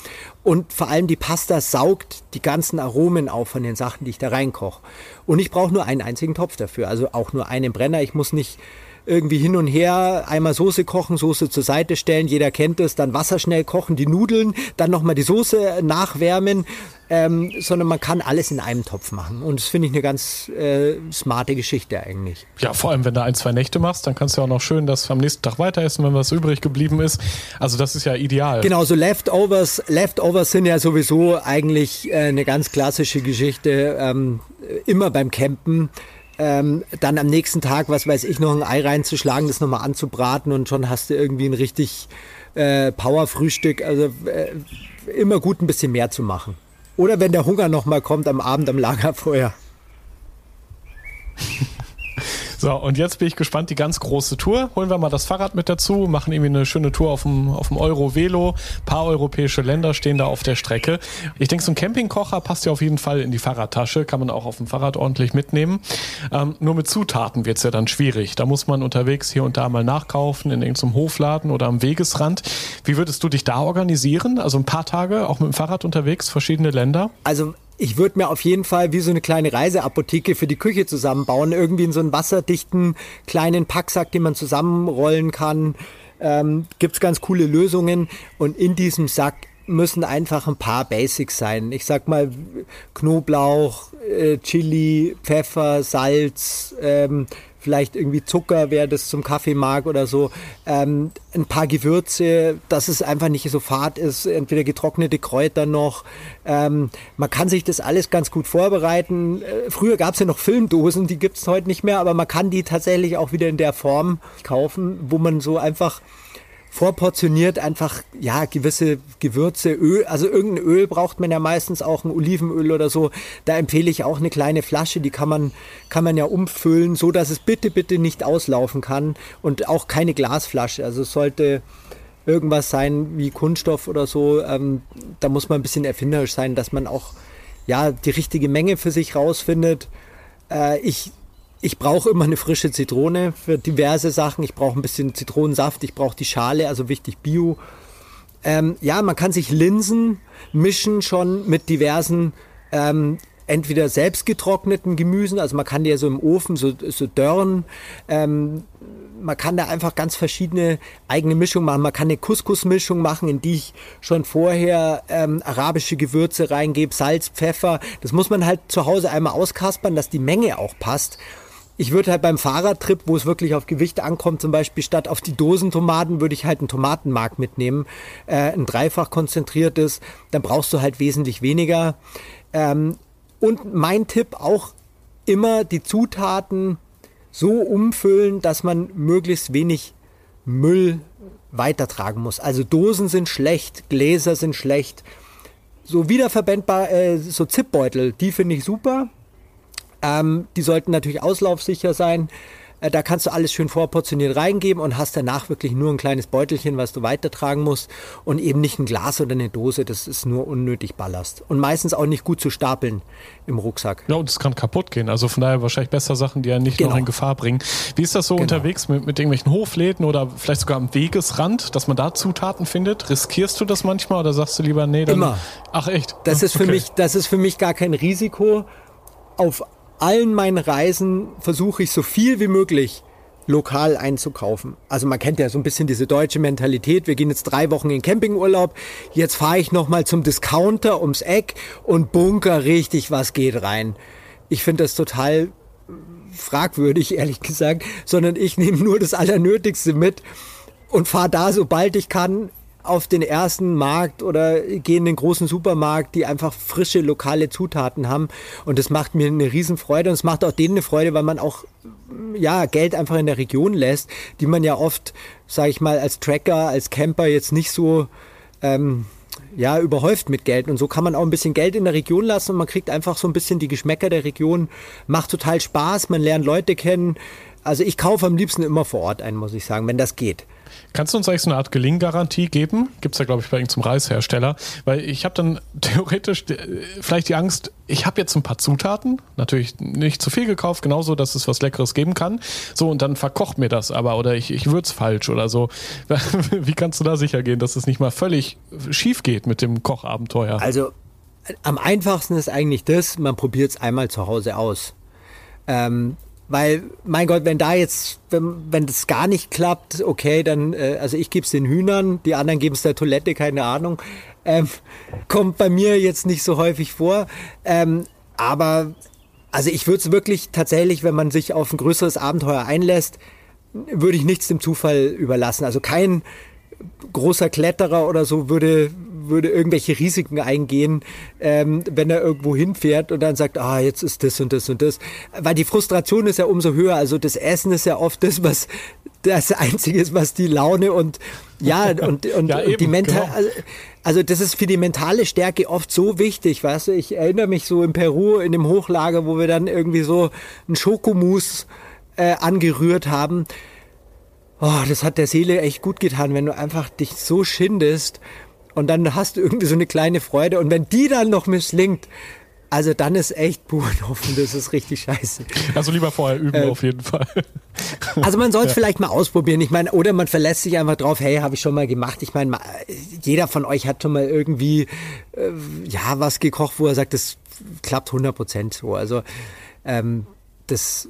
[0.42, 4.18] Und vor allem die Pasta saugt die ganzen Aromen auf von den Sachen, die ich
[4.18, 4.80] da reinkoche.
[5.26, 8.00] Und ich brauche nur einen einzigen Topf dafür, also auch nur einen Brenner.
[8.00, 8.59] Ich muss nicht
[9.07, 13.12] irgendwie hin und her, einmal Soße kochen, Soße zur Seite stellen, jeder kennt es, dann
[13.12, 16.64] Wasser schnell kochen, die Nudeln, dann nochmal die Soße nachwärmen,
[17.11, 19.43] ähm, sondern man kann alles in einem Topf machen.
[19.43, 22.47] Und das finde ich eine ganz äh, smarte Geschichte eigentlich.
[22.59, 24.87] Ja, vor allem, wenn du ein, zwei Nächte machst, dann kannst du auch noch schön
[24.87, 27.21] das am nächsten Tag weiter essen, wenn was übrig geblieben ist.
[27.59, 28.62] Also das ist ja ideal.
[28.62, 34.40] Genau, so Leftovers, Leftovers sind ja sowieso eigentlich äh, eine ganz klassische Geschichte, ähm,
[34.87, 35.90] immer beim Campen
[36.38, 40.53] ähm, dann am nächsten Tag, was weiß ich, noch ein Ei reinzuschlagen, das nochmal anzubraten
[40.53, 42.09] und schon hast du irgendwie ein richtig
[42.55, 43.83] äh, Power-Frühstück.
[43.83, 44.53] Also äh,
[45.16, 46.57] immer gut ein bisschen mehr zu machen.
[46.97, 49.53] Oder wenn der Hunger nochmal kommt am Abend am Lagerfeuer.
[52.64, 54.70] So, und jetzt bin ich gespannt, die ganz große Tour.
[54.74, 57.68] Holen wir mal das Fahrrad mit dazu, machen irgendwie eine schöne Tour auf dem, auf
[57.68, 58.55] dem Euro-Velo.
[58.87, 60.98] Paar europäische Länder stehen da auf der Strecke.
[61.38, 64.31] Ich denke, so ein Campingkocher passt ja auf jeden Fall in die Fahrradtasche, kann man
[64.31, 65.81] auch auf dem Fahrrad ordentlich mitnehmen.
[66.33, 68.35] Ähm, nur mit Zutaten wird's ja dann schwierig.
[68.35, 72.44] Da muss man unterwegs hier und da mal nachkaufen, in irgendeinem Hofladen oder am Wegesrand.
[72.83, 74.38] Wie würdest du dich da organisieren?
[74.38, 77.11] Also ein paar Tage auch mit dem Fahrrad unterwegs, verschiedene Länder?
[77.24, 80.87] Also ich würde mir auf jeden Fall wie so eine kleine Reiseapotheke für die Küche
[80.87, 81.52] zusammenbauen.
[81.52, 82.94] Irgendwie in so einen wasserdichten
[83.26, 85.74] kleinen Packsack, den man zusammenrollen kann.
[86.20, 88.08] Ähm, Gibt es ganz coole Lösungen.
[88.38, 89.34] Und in diesem Sack
[89.66, 91.72] müssen einfach ein paar Basics sein.
[91.72, 92.30] Ich sag mal
[92.94, 97.26] Knoblauch, äh, Chili, Pfeffer, Salz, ähm,
[97.64, 100.31] vielleicht irgendwie Zucker, wer das zum Kaffee mag oder so,
[100.66, 106.05] ähm, ein paar Gewürze, dass es einfach nicht so fad ist, entweder getrocknete Kräuter noch.
[106.44, 109.40] Ähm, man kann sich das alles ganz gut vorbereiten.
[109.40, 112.29] Äh, früher gab es ja noch Filmdosen, die gibt es heute nicht mehr, aber man
[112.29, 116.03] kann die tatsächlich auch wieder in der Form kaufen, wo man so einfach
[116.74, 122.10] vorportioniert einfach, ja, gewisse Gewürze, Öl, also irgendein Öl braucht man ja meistens auch, ein
[122.10, 123.12] Olivenöl oder so.
[123.44, 125.52] Da empfehle ich auch eine kleine Flasche, die kann man,
[125.88, 130.14] kann man ja umfüllen, so dass es bitte, bitte nicht auslaufen kann und auch keine
[130.14, 130.84] Glasflasche.
[130.84, 131.62] Also es sollte
[132.26, 134.42] irgendwas sein wie Kunststoff oder so.
[134.42, 134.82] Ähm,
[135.20, 137.12] da muss man ein bisschen erfinderisch sein, dass man auch,
[137.68, 139.87] ja, die richtige Menge für sich rausfindet.
[140.50, 141.12] Äh, ich
[141.64, 144.44] ich brauche immer eine frische Zitrone für diverse Sachen.
[144.44, 147.57] Ich brauche ein bisschen Zitronensaft, ich brauche die Schale, also wichtig Bio.
[148.44, 150.20] Ähm, ja, man kann sich Linsen
[150.53, 152.35] mischen schon mit diversen
[152.70, 157.07] ähm, entweder selbst getrockneten Gemüsen, also man kann die ja so im Ofen so, so
[157.07, 157.64] dörren.
[158.09, 158.64] Ähm,
[159.22, 161.81] man kann da einfach ganz verschiedene eigene Mischungen machen.
[161.81, 163.72] Man kann eine Couscous-Mischung machen, in die ich
[164.03, 167.81] schon vorher ähm, arabische Gewürze reingebe, Salz, Pfeffer.
[168.03, 171.16] Das muss man halt zu Hause einmal auskaspern, dass die Menge auch passt
[171.76, 175.20] ich würde halt beim Fahrradtrip, wo es wirklich auf Gewicht ankommt, zum Beispiel statt auf
[175.20, 177.87] die Dosentomaten, würde ich halt einen Tomatenmark mitnehmen,
[178.26, 181.96] äh, ein dreifach konzentriertes, dann brauchst du halt wesentlich weniger.
[182.52, 182.96] Ähm,
[183.40, 184.74] und mein Tipp auch
[185.26, 186.78] immer die Zutaten
[187.30, 189.94] so umfüllen, dass man möglichst wenig
[190.44, 191.00] Müll
[191.50, 192.38] weitertragen muss.
[192.38, 195.02] Also Dosen sind schlecht, Gläser sind schlecht.
[195.82, 199.08] So wiederverwendbar, äh, so Zipbeutel, die finde ich super.
[200.05, 202.29] Ähm, die sollten natürlich auslaufsicher sein.
[202.85, 206.27] Äh, da kannst du alles schön vorportioniert reingeben und hast danach wirklich nur ein kleines
[206.27, 207.90] Beutelchen, was du weitertragen musst
[208.25, 209.85] und eben nicht ein Glas oder eine Dose.
[209.85, 211.43] Das ist nur unnötig Ballast.
[211.49, 213.03] Und meistens auch nicht gut zu stapeln
[213.47, 214.05] im Rucksack.
[214.09, 215.09] Ja, und es kann kaputt gehen.
[215.09, 216.90] Also von daher wahrscheinlich besser Sachen, die ja nicht genau.
[216.90, 217.61] noch in Gefahr bringen.
[217.97, 218.43] Wie ist das so genau.
[218.43, 223.09] unterwegs mit, mit irgendwelchen Hofläden oder vielleicht sogar am Wegesrand, dass man da Zutaten findet?
[223.09, 225.14] Riskierst du das manchmal oder sagst du lieber, nee, dann.
[225.17, 225.38] Immer.
[225.73, 226.17] Ach echt?
[226.25, 226.73] Das ist für okay.
[226.73, 228.64] mich, das ist für mich gar kein Risiko.
[229.37, 229.64] Auf
[229.98, 233.02] allen meinen Reisen versuche ich so viel wie möglich
[233.46, 234.76] lokal einzukaufen.
[234.88, 237.07] Also man kennt ja so ein bisschen diese deutsche Mentalität.
[237.07, 238.74] Wir gehen jetzt drei Wochen in Campingurlaub.
[239.12, 243.96] Jetzt fahre ich noch mal zum Discounter ums Eck und bunker richtig was geht rein.
[244.48, 245.52] Ich finde das total
[246.33, 250.22] fragwürdig, ehrlich gesagt, sondern ich nehme nur das Allernötigste mit
[250.88, 252.50] und fahre da, sobald ich kann,
[252.85, 258.09] auf den ersten Markt oder gehe in den großen Supermarkt, die einfach frische lokale Zutaten
[258.09, 258.29] haben.
[258.64, 261.38] Und das macht mir eine Riesenfreude und es macht auch denen eine Freude, weil man
[261.38, 261.64] auch
[262.35, 265.14] ja, Geld einfach in der Region lässt, die man ja oft,
[265.47, 268.07] sage ich mal, als Tracker, als Camper jetzt nicht so
[268.61, 269.07] ähm,
[269.56, 270.69] ja, überhäuft mit Geld.
[270.69, 272.90] Und so kann man auch ein bisschen Geld in der Region lassen und man kriegt
[272.90, 274.69] einfach so ein bisschen die Geschmäcker der Region.
[275.06, 277.17] Macht total Spaß, man lernt Leute kennen.
[277.63, 280.44] Also ich kaufe am liebsten immer vor Ort ein, muss ich sagen, wenn das geht.
[280.92, 282.88] Kannst du uns eigentlich so eine Art Gelinggarantie geben?
[283.00, 284.56] Gibt es ja, glaube ich, bei irgendeinem Reishersteller.
[284.85, 286.56] Weil ich habe dann theoretisch äh,
[287.00, 291.14] vielleicht die Angst, ich habe jetzt ein paar Zutaten, natürlich nicht zu viel gekauft, genauso,
[291.14, 292.40] dass es was Leckeres geben kann.
[292.75, 295.68] So, und dann verkocht mir das aber oder ich, ich würze falsch oder so.
[296.50, 298.56] Wie kannst du da sicher gehen, dass es nicht mal völlig
[298.90, 300.60] schief geht mit dem Kochabenteuer?
[300.60, 300.92] Also
[301.62, 304.94] am einfachsten ist eigentlich das, man probiert es einmal zu Hause aus.
[305.66, 306.16] Ähm,
[306.49, 310.99] weil, mein Gott, wenn da jetzt, wenn, wenn das gar nicht klappt, okay, dann, äh,
[311.01, 314.01] also ich gebe es den Hühnern, die anderen geben es der Toilette, keine Ahnung.
[314.45, 314.69] Ähm,
[315.29, 317.27] kommt bei mir jetzt nicht so häufig vor.
[317.65, 318.05] Ähm,
[318.37, 318.95] aber,
[319.51, 323.19] also ich würde es wirklich tatsächlich, wenn man sich auf ein größeres Abenteuer einlässt,
[323.73, 325.65] würde ich nichts dem Zufall überlassen.
[325.65, 326.23] Also kein
[327.13, 328.90] großer Kletterer oder so würde,
[329.29, 331.00] würde irgendwelche Risiken eingehen,
[331.40, 334.83] ähm, wenn er irgendwo hinfährt und dann sagt, ah, jetzt ist das und das und
[334.83, 334.98] das.
[335.38, 336.96] Weil die Frustration ist ja umso höher.
[336.96, 338.68] Also das Essen ist ja oft das, was
[339.22, 341.18] das Einzige ist, was die Laune und
[341.60, 343.22] ja, und, und, ja, und die Mental.
[343.22, 343.35] Genau.
[343.35, 343.50] Also,
[344.02, 346.92] also das ist für die mentale Stärke oft so wichtig, weißt du.
[346.92, 350.31] Ich erinnere mich so in Peru in dem Hochlager, wo wir dann irgendwie so
[350.68, 351.66] ein Schokomus
[352.16, 353.46] äh, angerührt haben.
[354.60, 358.20] Oh, das hat der Seele echt gut getan, wenn du einfach dich so schindest
[358.75, 360.58] und dann hast du irgendwie so eine kleine Freude.
[360.60, 362.08] Und wenn die dann noch misslingt,
[362.70, 365.44] also dann ist echt Burenhoffen, das ist richtig scheiße.
[365.77, 367.27] Also lieber vorher üben äh, auf jeden Fall.
[368.22, 368.75] Also man soll es ja.
[368.75, 369.60] vielleicht mal ausprobieren.
[369.60, 372.22] Ich meine, oder man verlässt sich einfach drauf, hey, habe ich schon mal gemacht.
[372.22, 372.56] Ich meine,
[373.20, 374.87] jeder von euch hat schon mal irgendwie
[375.33, 375.50] äh,
[375.85, 377.37] ja was gekocht, wo er sagt, das
[377.83, 378.94] klappt 100 Prozent so.
[378.94, 379.22] Also
[379.85, 380.29] ähm,
[380.67, 381.08] das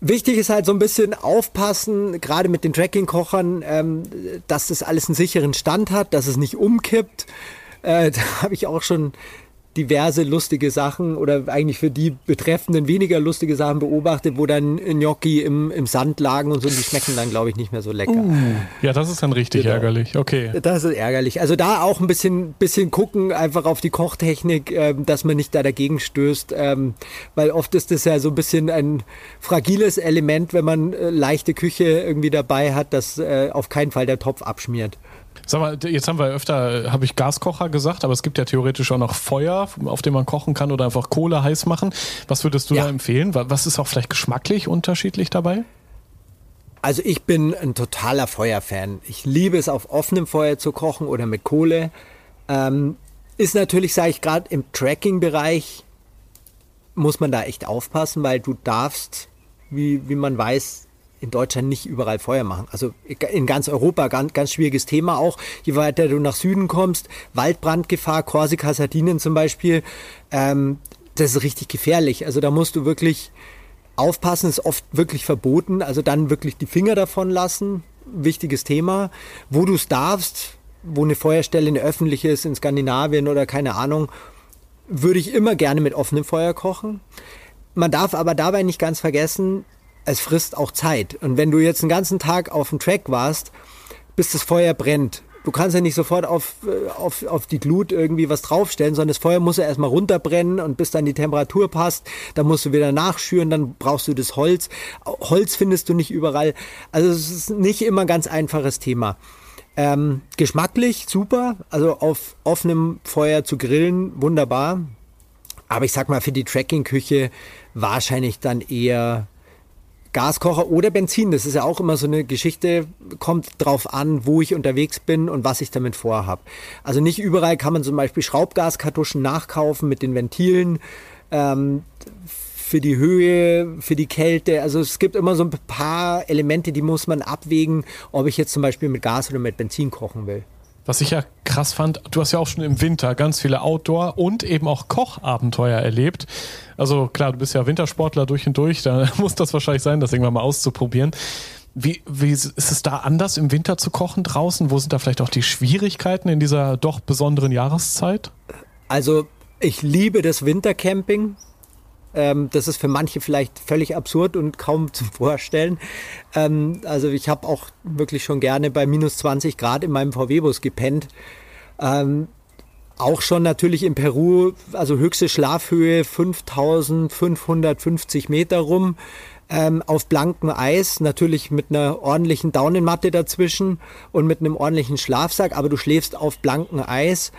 [0.00, 4.02] wichtig ist halt so ein bisschen aufpassen, gerade mit den Tracking-Kochern, ähm,
[4.46, 7.26] dass das alles einen sicheren Stand hat, dass es nicht umkippt.
[7.82, 9.12] Äh, da habe ich auch schon
[9.76, 15.40] diverse lustige Sachen oder eigentlich für die Betreffenden weniger lustige Sachen beobachtet, wo dann Gnocchi
[15.40, 17.92] im, im Sand lagen und so, und die schmecken dann, glaube ich, nicht mehr so
[17.92, 18.12] lecker.
[18.12, 18.34] Uh,
[18.82, 19.74] ja, das ist dann richtig genau.
[19.74, 20.50] ärgerlich, okay.
[20.60, 21.40] Das ist ärgerlich.
[21.40, 25.54] Also da auch ein bisschen, bisschen gucken, einfach auf die Kochtechnik, äh, dass man nicht
[25.54, 26.94] da dagegen stößt, ähm,
[27.34, 29.02] weil oft ist das ja so ein bisschen ein
[29.40, 34.06] fragiles Element, wenn man äh, leichte Küche irgendwie dabei hat, dass äh, auf keinen Fall
[34.06, 34.98] der Topf abschmiert.
[35.46, 38.92] Sag mal, jetzt haben wir öfter, habe ich Gaskocher gesagt, aber es gibt ja theoretisch
[38.92, 41.92] auch noch Feuer, auf dem man kochen kann oder einfach Kohle heiß machen.
[42.28, 42.84] Was würdest du ja.
[42.84, 43.34] da empfehlen?
[43.34, 45.64] Was ist auch vielleicht geschmacklich unterschiedlich dabei?
[46.80, 49.00] Also ich bin ein totaler Feuerfan.
[49.06, 51.90] Ich liebe es, auf offenem Feuer zu kochen oder mit Kohle.
[52.48, 52.96] Ähm,
[53.36, 55.84] ist natürlich, sage ich gerade, im Tracking-Bereich
[56.94, 59.28] muss man da echt aufpassen, weil du darfst,
[59.70, 60.88] wie, wie man weiß,
[61.22, 62.66] in Deutschland nicht überall Feuer machen.
[62.70, 65.38] Also in ganz Europa ganz, ganz schwieriges Thema auch.
[65.62, 69.82] Je weiter du nach Süden kommst, Waldbrandgefahr, Korsika, Sardinien zum Beispiel,
[70.32, 70.78] ähm,
[71.14, 72.26] das ist richtig gefährlich.
[72.26, 73.30] Also da musst du wirklich
[73.94, 75.80] aufpassen, ist oft wirklich verboten.
[75.80, 77.84] Also dann wirklich die Finger davon lassen.
[78.04, 79.10] Wichtiges Thema.
[79.48, 84.10] Wo du es darfst, wo eine Feuerstelle eine öffentliche ist, in Skandinavien oder keine Ahnung,
[84.88, 87.00] würde ich immer gerne mit offenem Feuer kochen.
[87.74, 89.64] Man darf aber dabei nicht ganz vergessen,
[90.04, 91.16] es frisst auch Zeit.
[91.22, 93.52] Und wenn du jetzt einen ganzen Tag auf dem Track warst,
[94.16, 97.92] bis das Feuer brennt, du kannst ja nicht sofort auf, äh, auf, auf die Glut
[97.92, 101.70] irgendwie was draufstellen, sondern das Feuer muss ja erstmal runterbrennen und bis dann die Temperatur
[101.70, 104.68] passt, dann musst du wieder nachschüren, dann brauchst du das Holz.
[105.04, 106.54] Holz findest du nicht überall.
[106.90, 109.16] Also es ist nicht immer ein ganz einfaches Thema.
[109.74, 114.80] Ähm, geschmacklich super, also auf offenem Feuer zu grillen, wunderbar.
[115.68, 117.30] Aber ich sag mal, für die Tracking-Küche
[117.72, 119.28] wahrscheinlich dann eher
[120.12, 121.30] Gaskocher oder Benzin.
[121.30, 122.86] Das ist ja auch immer so eine Geschichte,
[123.18, 126.40] kommt drauf an, wo ich unterwegs bin und was ich damit vorhab.
[126.84, 130.78] Also nicht überall kann man zum Beispiel Schraubgaskartuschen nachkaufen mit den Ventilen.
[131.30, 131.82] Ähm,
[132.72, 134.62] für die Höhe, für die Kälte.
[134.62, 138.50] Also es gibt immer so ein paar Elemente, die muss man abwägen, ob ich jetzt
[138.50, 140.42] zum Beispiel mit Gas oder mit Benzin kochen will.
[140.86, 141.22] Was ich ja
[141.52, 144.88] krass fand, du hast ja auch schon im Winter ganz viele Outdoor- und eben auch
[144.88, 146.26] Kochabenteuer erlebt.
[146.78, 150.14] Also klar, du bist ja Wintersportler durch und durch, da muss das wahrscheinlich sein, das
[150.14, 151.10] irgendwann mal auszuprobieren.
[151.74, 154.70] Wie, wie ist es da anders im Winter zu kochen draußen?
[154.70, 158.30] Wo sind da vielleicht auch die Schwierigkeiten in dieser doch besonderen Jahreszeit?
[158.88, 159.26] Also
[159.60, 161.36] ich liebe das Wintercamping.
[162.14, 165.78] Ähm, das ist für manche vielleicht völlig absurd und kaum zu vorstellen.
[166.34, 170.62] Ähm, also ich habe auch wirklich schon gerne bei minus 20 Grad in meinem VW-Bus
[170.62, 171.08] gepennt.
[171.82, 172.28] Ähm,
[172.96, 178.96] auch schon natürlich in Peru, also höchste Schlafhöhe 5550 Meter rum,
[179.48, 183.80] ähm, auf blankem Eis, natürlich mit einer ordentlichen Daunenmatte dazwischen
[184.12, 187.32] und mit einem ordentlichen Schlafsack, aber du schläfst auf blankem Eis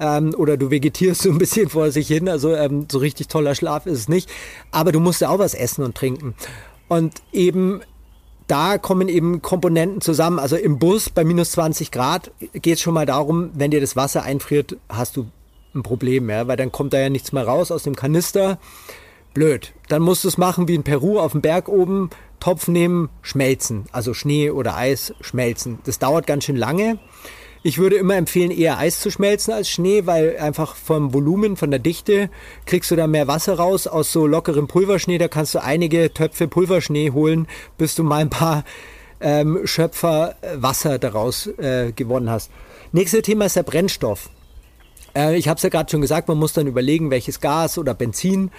[0.00, 2.28] ähm, oder du vegetierst so ein bisschen vor sich hin.
[2.28, 4.30] Also ähm, so richtig toller Schlaf ist es nicht.
[4.70, 6.34] Aber du musst ja auch was essen und trinken.
[6.88, 7.80] Und eben
[8.46, 10.38] da kommen eben Komponenten zusammen.
[10.38, 13.96] Also im Bus bei minus 20 Grad geht es schon mal darum, wenn dir das
[13.96, 15.26] Wasser einfriert, hast du
[15.74, 18.58] ein Problem, ja, weil dann kommt da ja nichts mehr raus aus dem Kanister.
[19.32, 19.72] Blöd.
[19.88, 23.86] Dann musst du es machen wie in Peru auf dem Berg oben, Topf nehmen, schmelzen.
[23.90, 25.78] Also Schnee oder Eis schmelzen.
[25.84, 26.98] Das dauert ganz schön lange.
[27.66, 31.70] Ich würde immer empfehlen, eher Eis zu schmelzen als Schnee, weil einfach vom Volumen, von
[31.70, 32.28] der Dichte
[32.66, 33.86] kriegst du da mehr Wasser raus.
[33.86, 37.48] Aus so lockerem Pulverschnee, da kannst du einige Töpfe Pulverschnee holen,
[37.78, 38.64] bis du mal ein paar
[39.18, 42.50] ähm, Schöpfer äh, Wasser daraus äh, gewonnen hast.
[42.92, 44.28] Nächstes Thema ist der Brennstoff.
[45.16, 47.94] Äh, ich habe es ja gerade schon gesagt, man muss dann überlegen, welches Gas oder
[47.94, 48.50] Benzin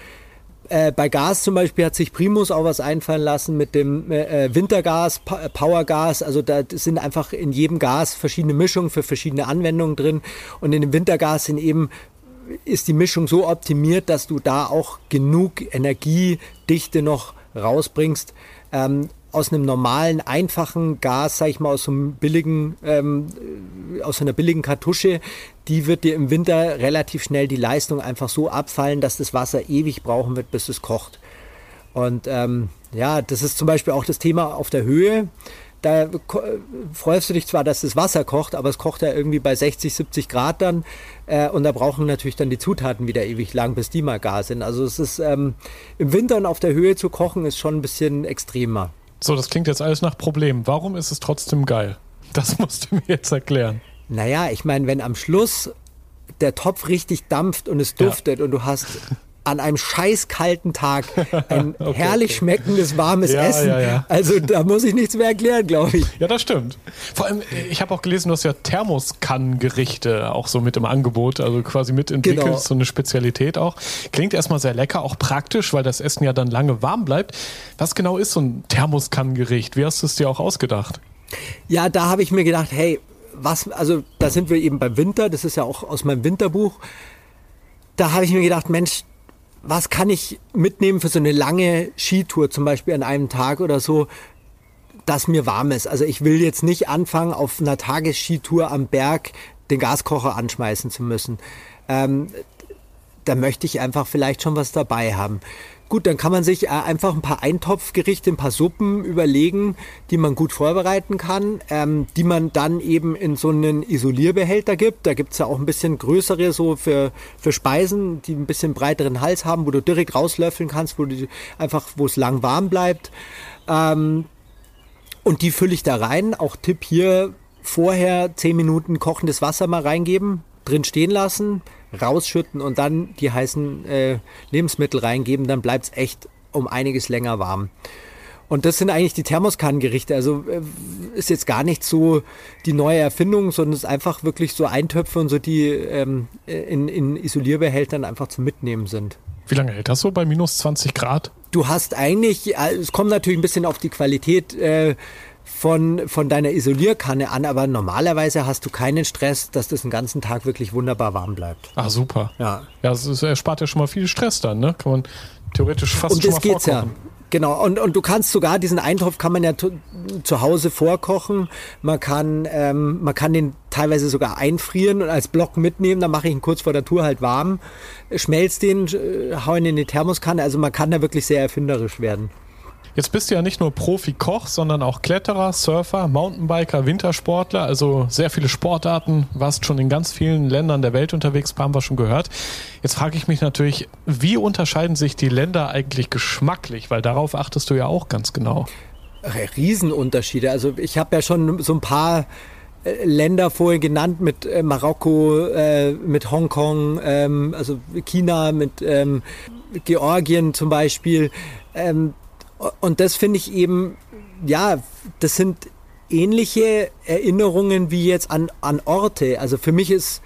[0.70, 4.54] äh, bei Gas zum Beispiel hat sich Primus auch was einfallen lassen mit dem äh,
[4.54, 6.24] Wintergas, pa Powergas.
[6.24, 10.22] Also da sind einfach in jedem Gas verschiedene Mischungen für verschiedene Anwendungen drin.
[10.62, 11.90] Und in dem Wintergas sind eben
[12.64, 18.34] ist die Mischung so optimiert, dass du da auch genug Energiedichte noch rausbringst.
[18.72, 23.28] Ähm, aus einem normalen, einfachen Gas, sag ich mal, aus so einem billigen, ähm,
[24.04, 25.20] aus einer billigen Kartusche,
[25.68, 29.70] die wird dir im Winter relativ schnell die Leistung einfach so abfallen, dass das Wasser
[29.70, 31.20] ewig brauchen wird, bis es kocht.
[31.94, 35.28] Und ähm, ja, das ist zum Beispiel auch das Thema auf der Höhe.
[35.82, 36.10] Da
[36.94, 39.94] freust du dich zwar, dass das Wasser kocht, aber es kocht ja irgendwie bei 60,
[39.94, 40.84] 70 Grad dann.
[41.28, 44.44] Äh, und da brauchen natürlich dann die Zutaten wieder ewig lang, bis die mal gar
[44.44, 44.64] sind.
[44.64, 45.54] Also es ist ähm,
[45.98, 48.90] im Winter und auf der Höhe zu kochen, ist schon ein bisschen extremer.
[49.22, 50.68] So, das klingt jetzt alles nach Problem.
[50.68, 51.98] Warum ist es trotzdem geil?
[52.34, 53.82] Das musst du mir jetzt erklären.
[54.08, 55.72] Naja, ich meine, wenn am Schluss
[56.42, 58.46] der Topf richtig dampft und es duftet ja.
[58.46, 58.88] und du hast
[59.46, 61.06] an einem scheißkalten Tag
[61.50, 62.40] ein okay, herrlich okay.
[62.40, 63.68] schmeckendes, warmes ja, Essen.
[63.70, 64.06] Ja, ja.
[64.10, 66.06] Also da muss ich nichts mehr erklären, glaube ich.
[66.20, 66.78] Ja, das stimmt.
[67.14, 71.40] Vor allem, ich habe auch gelesen, du hast ja Thermoskannengerichte auch so mit im Angebot,
[71.40, 72.58] also quasi mitentwickelt, genau.
[72.58, 73.76] so eine Spezialität auch.
[74.12, 77.38] Klingt erstmal sehr lecker, auch praktisch, weil das Essen ja dann lange warm bleibt.
[77.78, 79.78] Was genau ist so ein Thermoskannengericht?
[79.78, 81.00] Wie hast du es dir auch ausgedacht?
[81.68, 83.00] Ja, da habe ich mir gedacht, hey,
[83.34, 86.80] was, also da sind wir eben beim Winter, das ist ja auch aus meinem Winterbuch.
[87.96, 89.04] Da habe ich mir gedacht, Mensch,
[89.68, 93.80] was kann ich mitnehmen für so eine lange Skitour, zum Beispiel an einem Tag oder
[93.80, 94.08] so,
[95.06, 95.88] dass mir warm ist.
[95.88, 99.32] Also ich will jetzt nicht anfangen, auf einer Tagesskitour am Berg
[99.72, 101.40] den Gaskocher anschmeißen zu müssen.
[101.88, 102.28] Ähm,
[103.26, 105.42] da möchte ich einfach vielleicht schon was dabei haben.
[105.88, 109.76] Gut, dann kann man sich äh, einfach ein paar Eintopfgerichte, ein paar Suppen überlegen,
[110.10, 115.06] die man gut vorbereiten kann, ähm, die man dann eben in so einen Isolierbehälter gibt.
[115.06, 119.22] Da gibt's ja auch ein bisschen größere so für, für Speisen, die ein bisschen breiteren
[119.22, 121.28] Hals haben, wo du direkt rauslöffeln kannst, wo du
[121.60, 123.12] einfach, wo es lang warm bleibt.
[123.68, 124.26] Ähm,
[125.24, 126.34] und die fülle ich da rein.
[126.34, 131.62] Auch Tipp hier, vorher zehn Minuten kochendes Wasser mal reingeben, drin stehen lassen,
[131.96, 134.20] rausschütten und dann die heißen äh,
[134.52, 137.70] Lebensmittel reingeben, dann bleibt es echt um einiges länger warm.
[138.48, 140.14] Und das sind eigentlich die Thermoskannengerichte.
[140.14, 140.62] Also äh,
[141.18, 142.22] ist jetzt gar nicht so
[142.66, 146.88] die neue Erfindung, sondern es ist einfach wirklich so Eintöpfe und so, die ähm, in,
[146.88, 149.18] in Isolierbehältern einfach zum Mitnehmen sind.
[149.48, 151.32] Wie lange hält das so bei minus 20 Grad?
[151.52, 154.96] Du hast eigentlich, äh, es kommt natürlich ein bisschen auf die Qualität äh,
[155.46, 160.20] von, von deiner Isolierkanne an, aber normalerweise hast du keinen Stress, dass das den ganzen
[160.20, 161.70] Tag wirklich wunderbar warm bleibt.
[161.76, 162.32] Ah, super.
[162.40, 162.64] Ja.
[162.84, 164.76] Ja, es erspart ja schon mal viel Stress dann, ne?
[164.78, 165.04] Kann man
[165.54, 166.92] theoretisch fast Und schon das mal geht's vorkochen.
[166.96, 167.12] ja.
[167.32, 169.54] Genau, und, und du kannst sogar diesen Eintopf kann man ja
[170.24, 171.50] zu Hause vorkochen.
[171.82, 176.00] Man kann, ähm, man kann den teilweise sogar einfrieren und als Block mitnehmen.
[176.00, 177.60] Dann mache ich ihn kurz vor der Tour halt warm,
[178.16, 180.44] schmelz den, äh, hau ihn in die Thermoskanne.
[180.44, 182.30] Also man kann da wirklich sehr erfinderisch werden.
[182.96, 188.30] Jetzt bist du ja nicht nur Profi-Koch, sondern auch Kletterer, Surfer, Mountainbiker, Wintersportler, also sehr
[188.30, 192.30] viele Sportarten, warst schon in ganz vielen Ländern der Welt unterwegs, haben wir schon gehört.
[192.84, 197.70] Jetzt frage ich mich natürlich, wie unterscheiden sich die Länder eigentlich geschmacklich, weil darauf achtest
[197.70, 198.66] du ja auch ganz genau.
[199.58, 200.50] Riesenunterschiede.
[200.50, 202.28] Also ich habe ja schon so ein paar
[202.86, 209.22] äh, Länder vorher genannt mit äh, Marokko, äh, mit Hongkong, ähm, also China, mit ähm,
[209.84, 211.30] Georgien zum Beispiel.
[211.74, 212.14] Ähm,
[212.80, 213.98] und das finde ich eben,
[214.46, 214.82] ja,
[215.20, 215.70] das sind
[216.10, 219.40] ähnliche Erinnerungen wie jetzt an, an Orte.
[219.40, 220.22] Also für mich ist,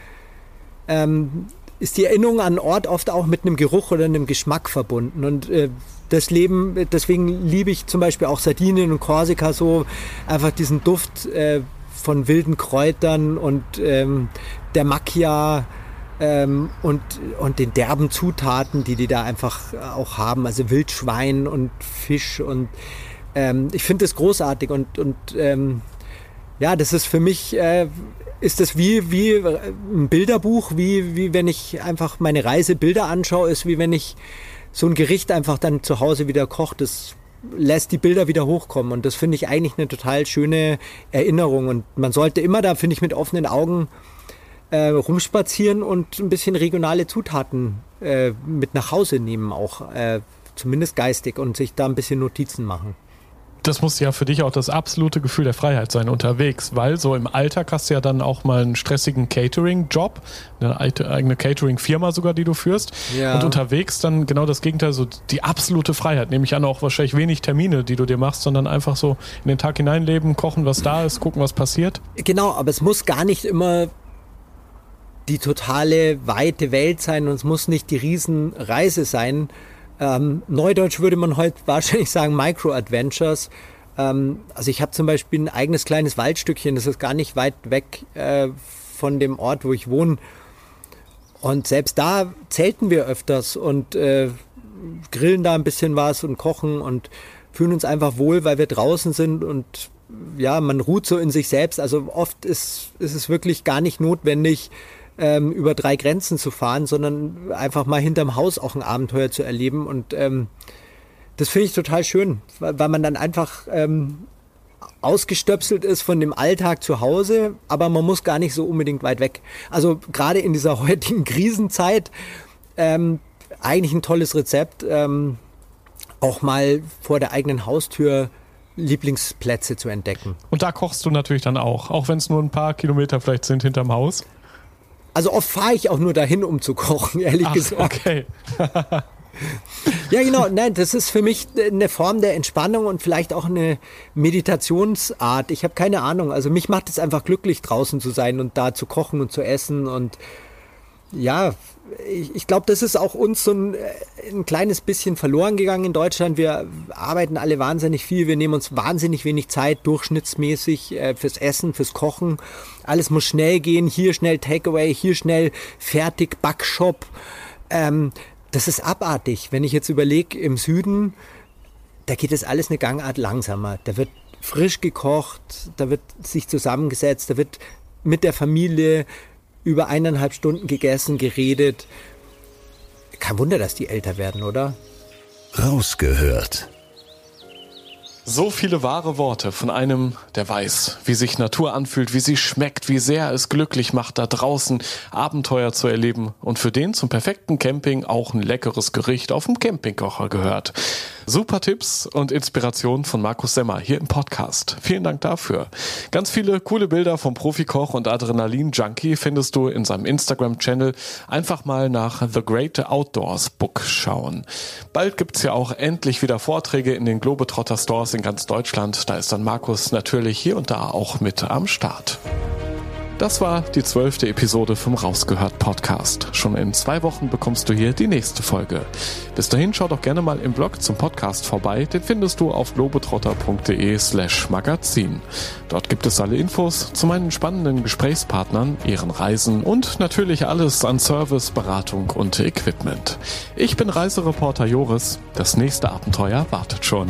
[0.88, 1.47] ähm,
[1.80, 5.23] ist die Erinnerung an Ort oft auch mit einem Geruch oder einem Geschmack verbunden.
[5.23, 5.69] Und äh,
[6.09, 9.86] das Leben, deswegen liebe ich zum Beispiel auch Sardinien und Korsika so,
[10.27, 11.61] einfach diesen Duft äh,
[11.93, 14.30] von wilden Kräutern und ähm,
[14.75, 15.65] der Macchia
[16.20, 17.01] ähm, und,
[17.39, 22.70] und den derben Zutaten, die die da einfach auch haben, also Wildschwein und Fisch und
[23.36, 25.82] ähm, ich finde das großartig und, und ähm,
[26.59, 27.88] ja, das ist für mich, äh,
[28.41, 33.65] ist das wie, wie ein Bilderbuch, wie, wie wenn ich einfach meine Reisebilder anschaue, ist
[33.65, 34.15] wie wenn ich
[34.72, 36.76] so ein Gericht einfach dann zu Hause wieder koche.
[36.78, 37.15] Das
[37.57, 38.91] lässt die Bilder wieder hochkommen.
[38.91, 40.80] Und das finde ich eigentlich eine total schöne
[41.11, 41.67] Erinnerung.
[41.67, 43.88] Und man sollte immer da, finde ich, mit offenen Augen
[44.72, 50.22] äh, rumspazieren und ein bisschen regionale Zutaten äh, mit nach Hause nehmen, auch äh,
[50.55, 52.95] zumindest geistig und sich da ein bisschen Notizen machen
[53.63, 57.15] das muss ja für dich auch das absolute Gefühl der Freiheit sein unterwegs, weil so
[57.15, 60.22] im Alltag hast du ja dann auch mal einen stressigen Catering-Job,
[60.59, 62.91] eine eigene Catering-Firma sogar, die du führst.
[63.17, 63.36] Ja.
[63.36, 66.30] Und unterwegs dann genau das Gegenteil, so die absolute Freiheit.
[66.30, 69.49] Nehme ich an, auch wahrscheinlich wenig Termine, die du dir machst, sondern einfach so in
[69.49, 72.01] den Tag hineinleben, kochen, was da ist, gucken, was passiert.
[72.15, 73.88] Genau, aber es muss gar nicht immer
[75.30, 79.49] die totale weite Welt sein und es muss nicht die Riesenreise sein,
[79.99, 83.49] ähm, Neudeutsch würde man heute wahrscheinlich sagen Micro-Adventures.
[83.97, 87.55] Ähm, also ich habe zum Beispiel ein eigenes kleines Waldstückchen, das ist gar nicht weit
[87.63, 88.49] weg äh,
[88.95, 90.17] von dem Ort, wo ich wohne.
[91.41, 94.30] Und selbst da zelten wir öfters und äh,
[95.11, 97.09] grillen da ein bisschen was und kochen und
[97.51, 99.89] fühlen uns einfach wohl, weil wir draußen sind und
[100.38, 101.80] ja, man ruht so in sich selbst.
[101.80, 104.71] Also oft ist, ist es wirklich gar nicht notwendig,
[105.20, 109.43] ähm, über drei Grenzen zu fahren, sondern einfach mal hinterm Haus auch ein Abenteuer zu
[109.43, 109.86] erleben.
[109.86, 110.47] Und ähm,
[111.38, 114.28] das finde ich total schön, weil, man dann einfach ähm,
[115.01, 119.20] ausgestöpselt ist von dem Alltag zu Hause, aber man muss gar nicht so unbedingt weit
[119.20, 119.41] weg.
[119.70, 122.11] Also gerade in dieser heutigen Krisenzeit
[122.78, 123.20] ähm,
[123.61, 125.38] eigentlich ein tolles Rezept, ähm,
[126.22, 128.30] auch mal vor der eigenen Haustür
[128.76, 130.36] Lieblingsplätze zu entdecken.
[130.49, 133.45] Und da kochst du natürlich dann auch, auch wenn es nur ein paar Kilometer vielleicht
[133.45, 134.24] sind hinterm Haus.
[135.14, 137.95] Also oft fahre ich auch nur dahin, um zu kochen, ehrlich Ach, gesagt.
[137.95, 138.26] Okay.
[140.12, 140.47] ja, genau.
[140.49, 143.78] Nein, das ist für mich eine Form der Entspannung und vielleicht auch eine
[144.16, 145.51] Meditationsart.
[145.51, 146.32] Ich habe keine Ahnung.
[146.32, 149.41] Also mich macht es einfach glücklich, draußen zu sein und da zu kochen und zu
[149.41, 150.18] essen und
[151.12, 151.55] ja,
[152.07, 153.75] ich, ich glaube, das ist auch uns so ein,
[154.31, 156.37] ein, kleines bisschen verloren gegangen in Deutschland.
[156.37, 161.73] Wir arbeiten alle wahnsinnig viel, wir nehmen uns wahnsinnig wenig Zeit durchschnittsmäßig äh, fürs Essen,
[161.73, 162.37] fürs Kochen.
[162.83, 167.05] Alles muss schnell gehen, hier schnell Takeaway, hier schnell fertig, Backshop.
[167.69, 168.11] Ähm,
[168.51, 169.49] das ist abartig.
[169.51, 171.13] Wenn ich jetzt überlege, im Süden,
[172.05, 173.79] da geht es alles eine Gangart langsamer.
[173.83, 174.09] Da wird
[174.41, 177.59] frisch gekocht, da wird sich zusammengesetzt, da wird
[178.03, 179.05] mit der Familie
[179.64, 181.88] über eineinhalb Stunden gegessen, geredet.
[183.20, 184.76] Kein Wunder, dass die älter werden, oder?
[185.57, 186.70] Rausgehört.
[188.32, 192.88] So viele wahre Worte von einem, der weiß, wie sich Natur anfühlt, wie sie schmeckt,
[192.88, 197.57] wie sehr es glücklich macht, da draußen Abenteuer zu erleben und für den zum perfekten
[197.57, 200.73] Camping auch ein leckeres Gericht auf dem Campingkocher gehört.
[201.25, 204.77] Super Tipps und Inspiration von Markus Semmer hier im Podcast.
[204.82, 205.67] Vielen Dank dafür.
[206.09, 210.93] Ganz viele coole Bilder vom Profikoch und Adrenalin-Junkie findest du in seinem Instagram-Channel.
[211.27, 214.45] Einfach mal nach The Great Outdoors Book schauen.
[214.91, 219.09] Bald gibt's ja auch endlich wieder Vorträge in den Globetrotter Stores in ganz Deutschland.
[219.09, 222.20] Da ist dann Markus natürlich hier und da auch mit am Start.
[223.17, 226.30] Das war die zwölfte Episode vom Rausgehört Podcast.
[226.32, 228.86] Schon in zwei Wochen bekommst du hier die nächste Folge.
[229.36, 231.86] Bis dahin schau doch gerne mal im Blog zum Podcast vorbei.
[231.86, 235.22] Den findest du auf globetrotter.de slash magazin.
[235.67, 240.99] Dort gibt es alle Infos zu meinen spannenden Gesprächspartnern, ihren Reisen und natürlich alles an
[240.99, 243.17] Service, Beratung und Equipment.
[243.55, 245.20] Ich bin Reisereporter Joris.
[245.34, 247.09] Das nächste Abenteuer wartet schon.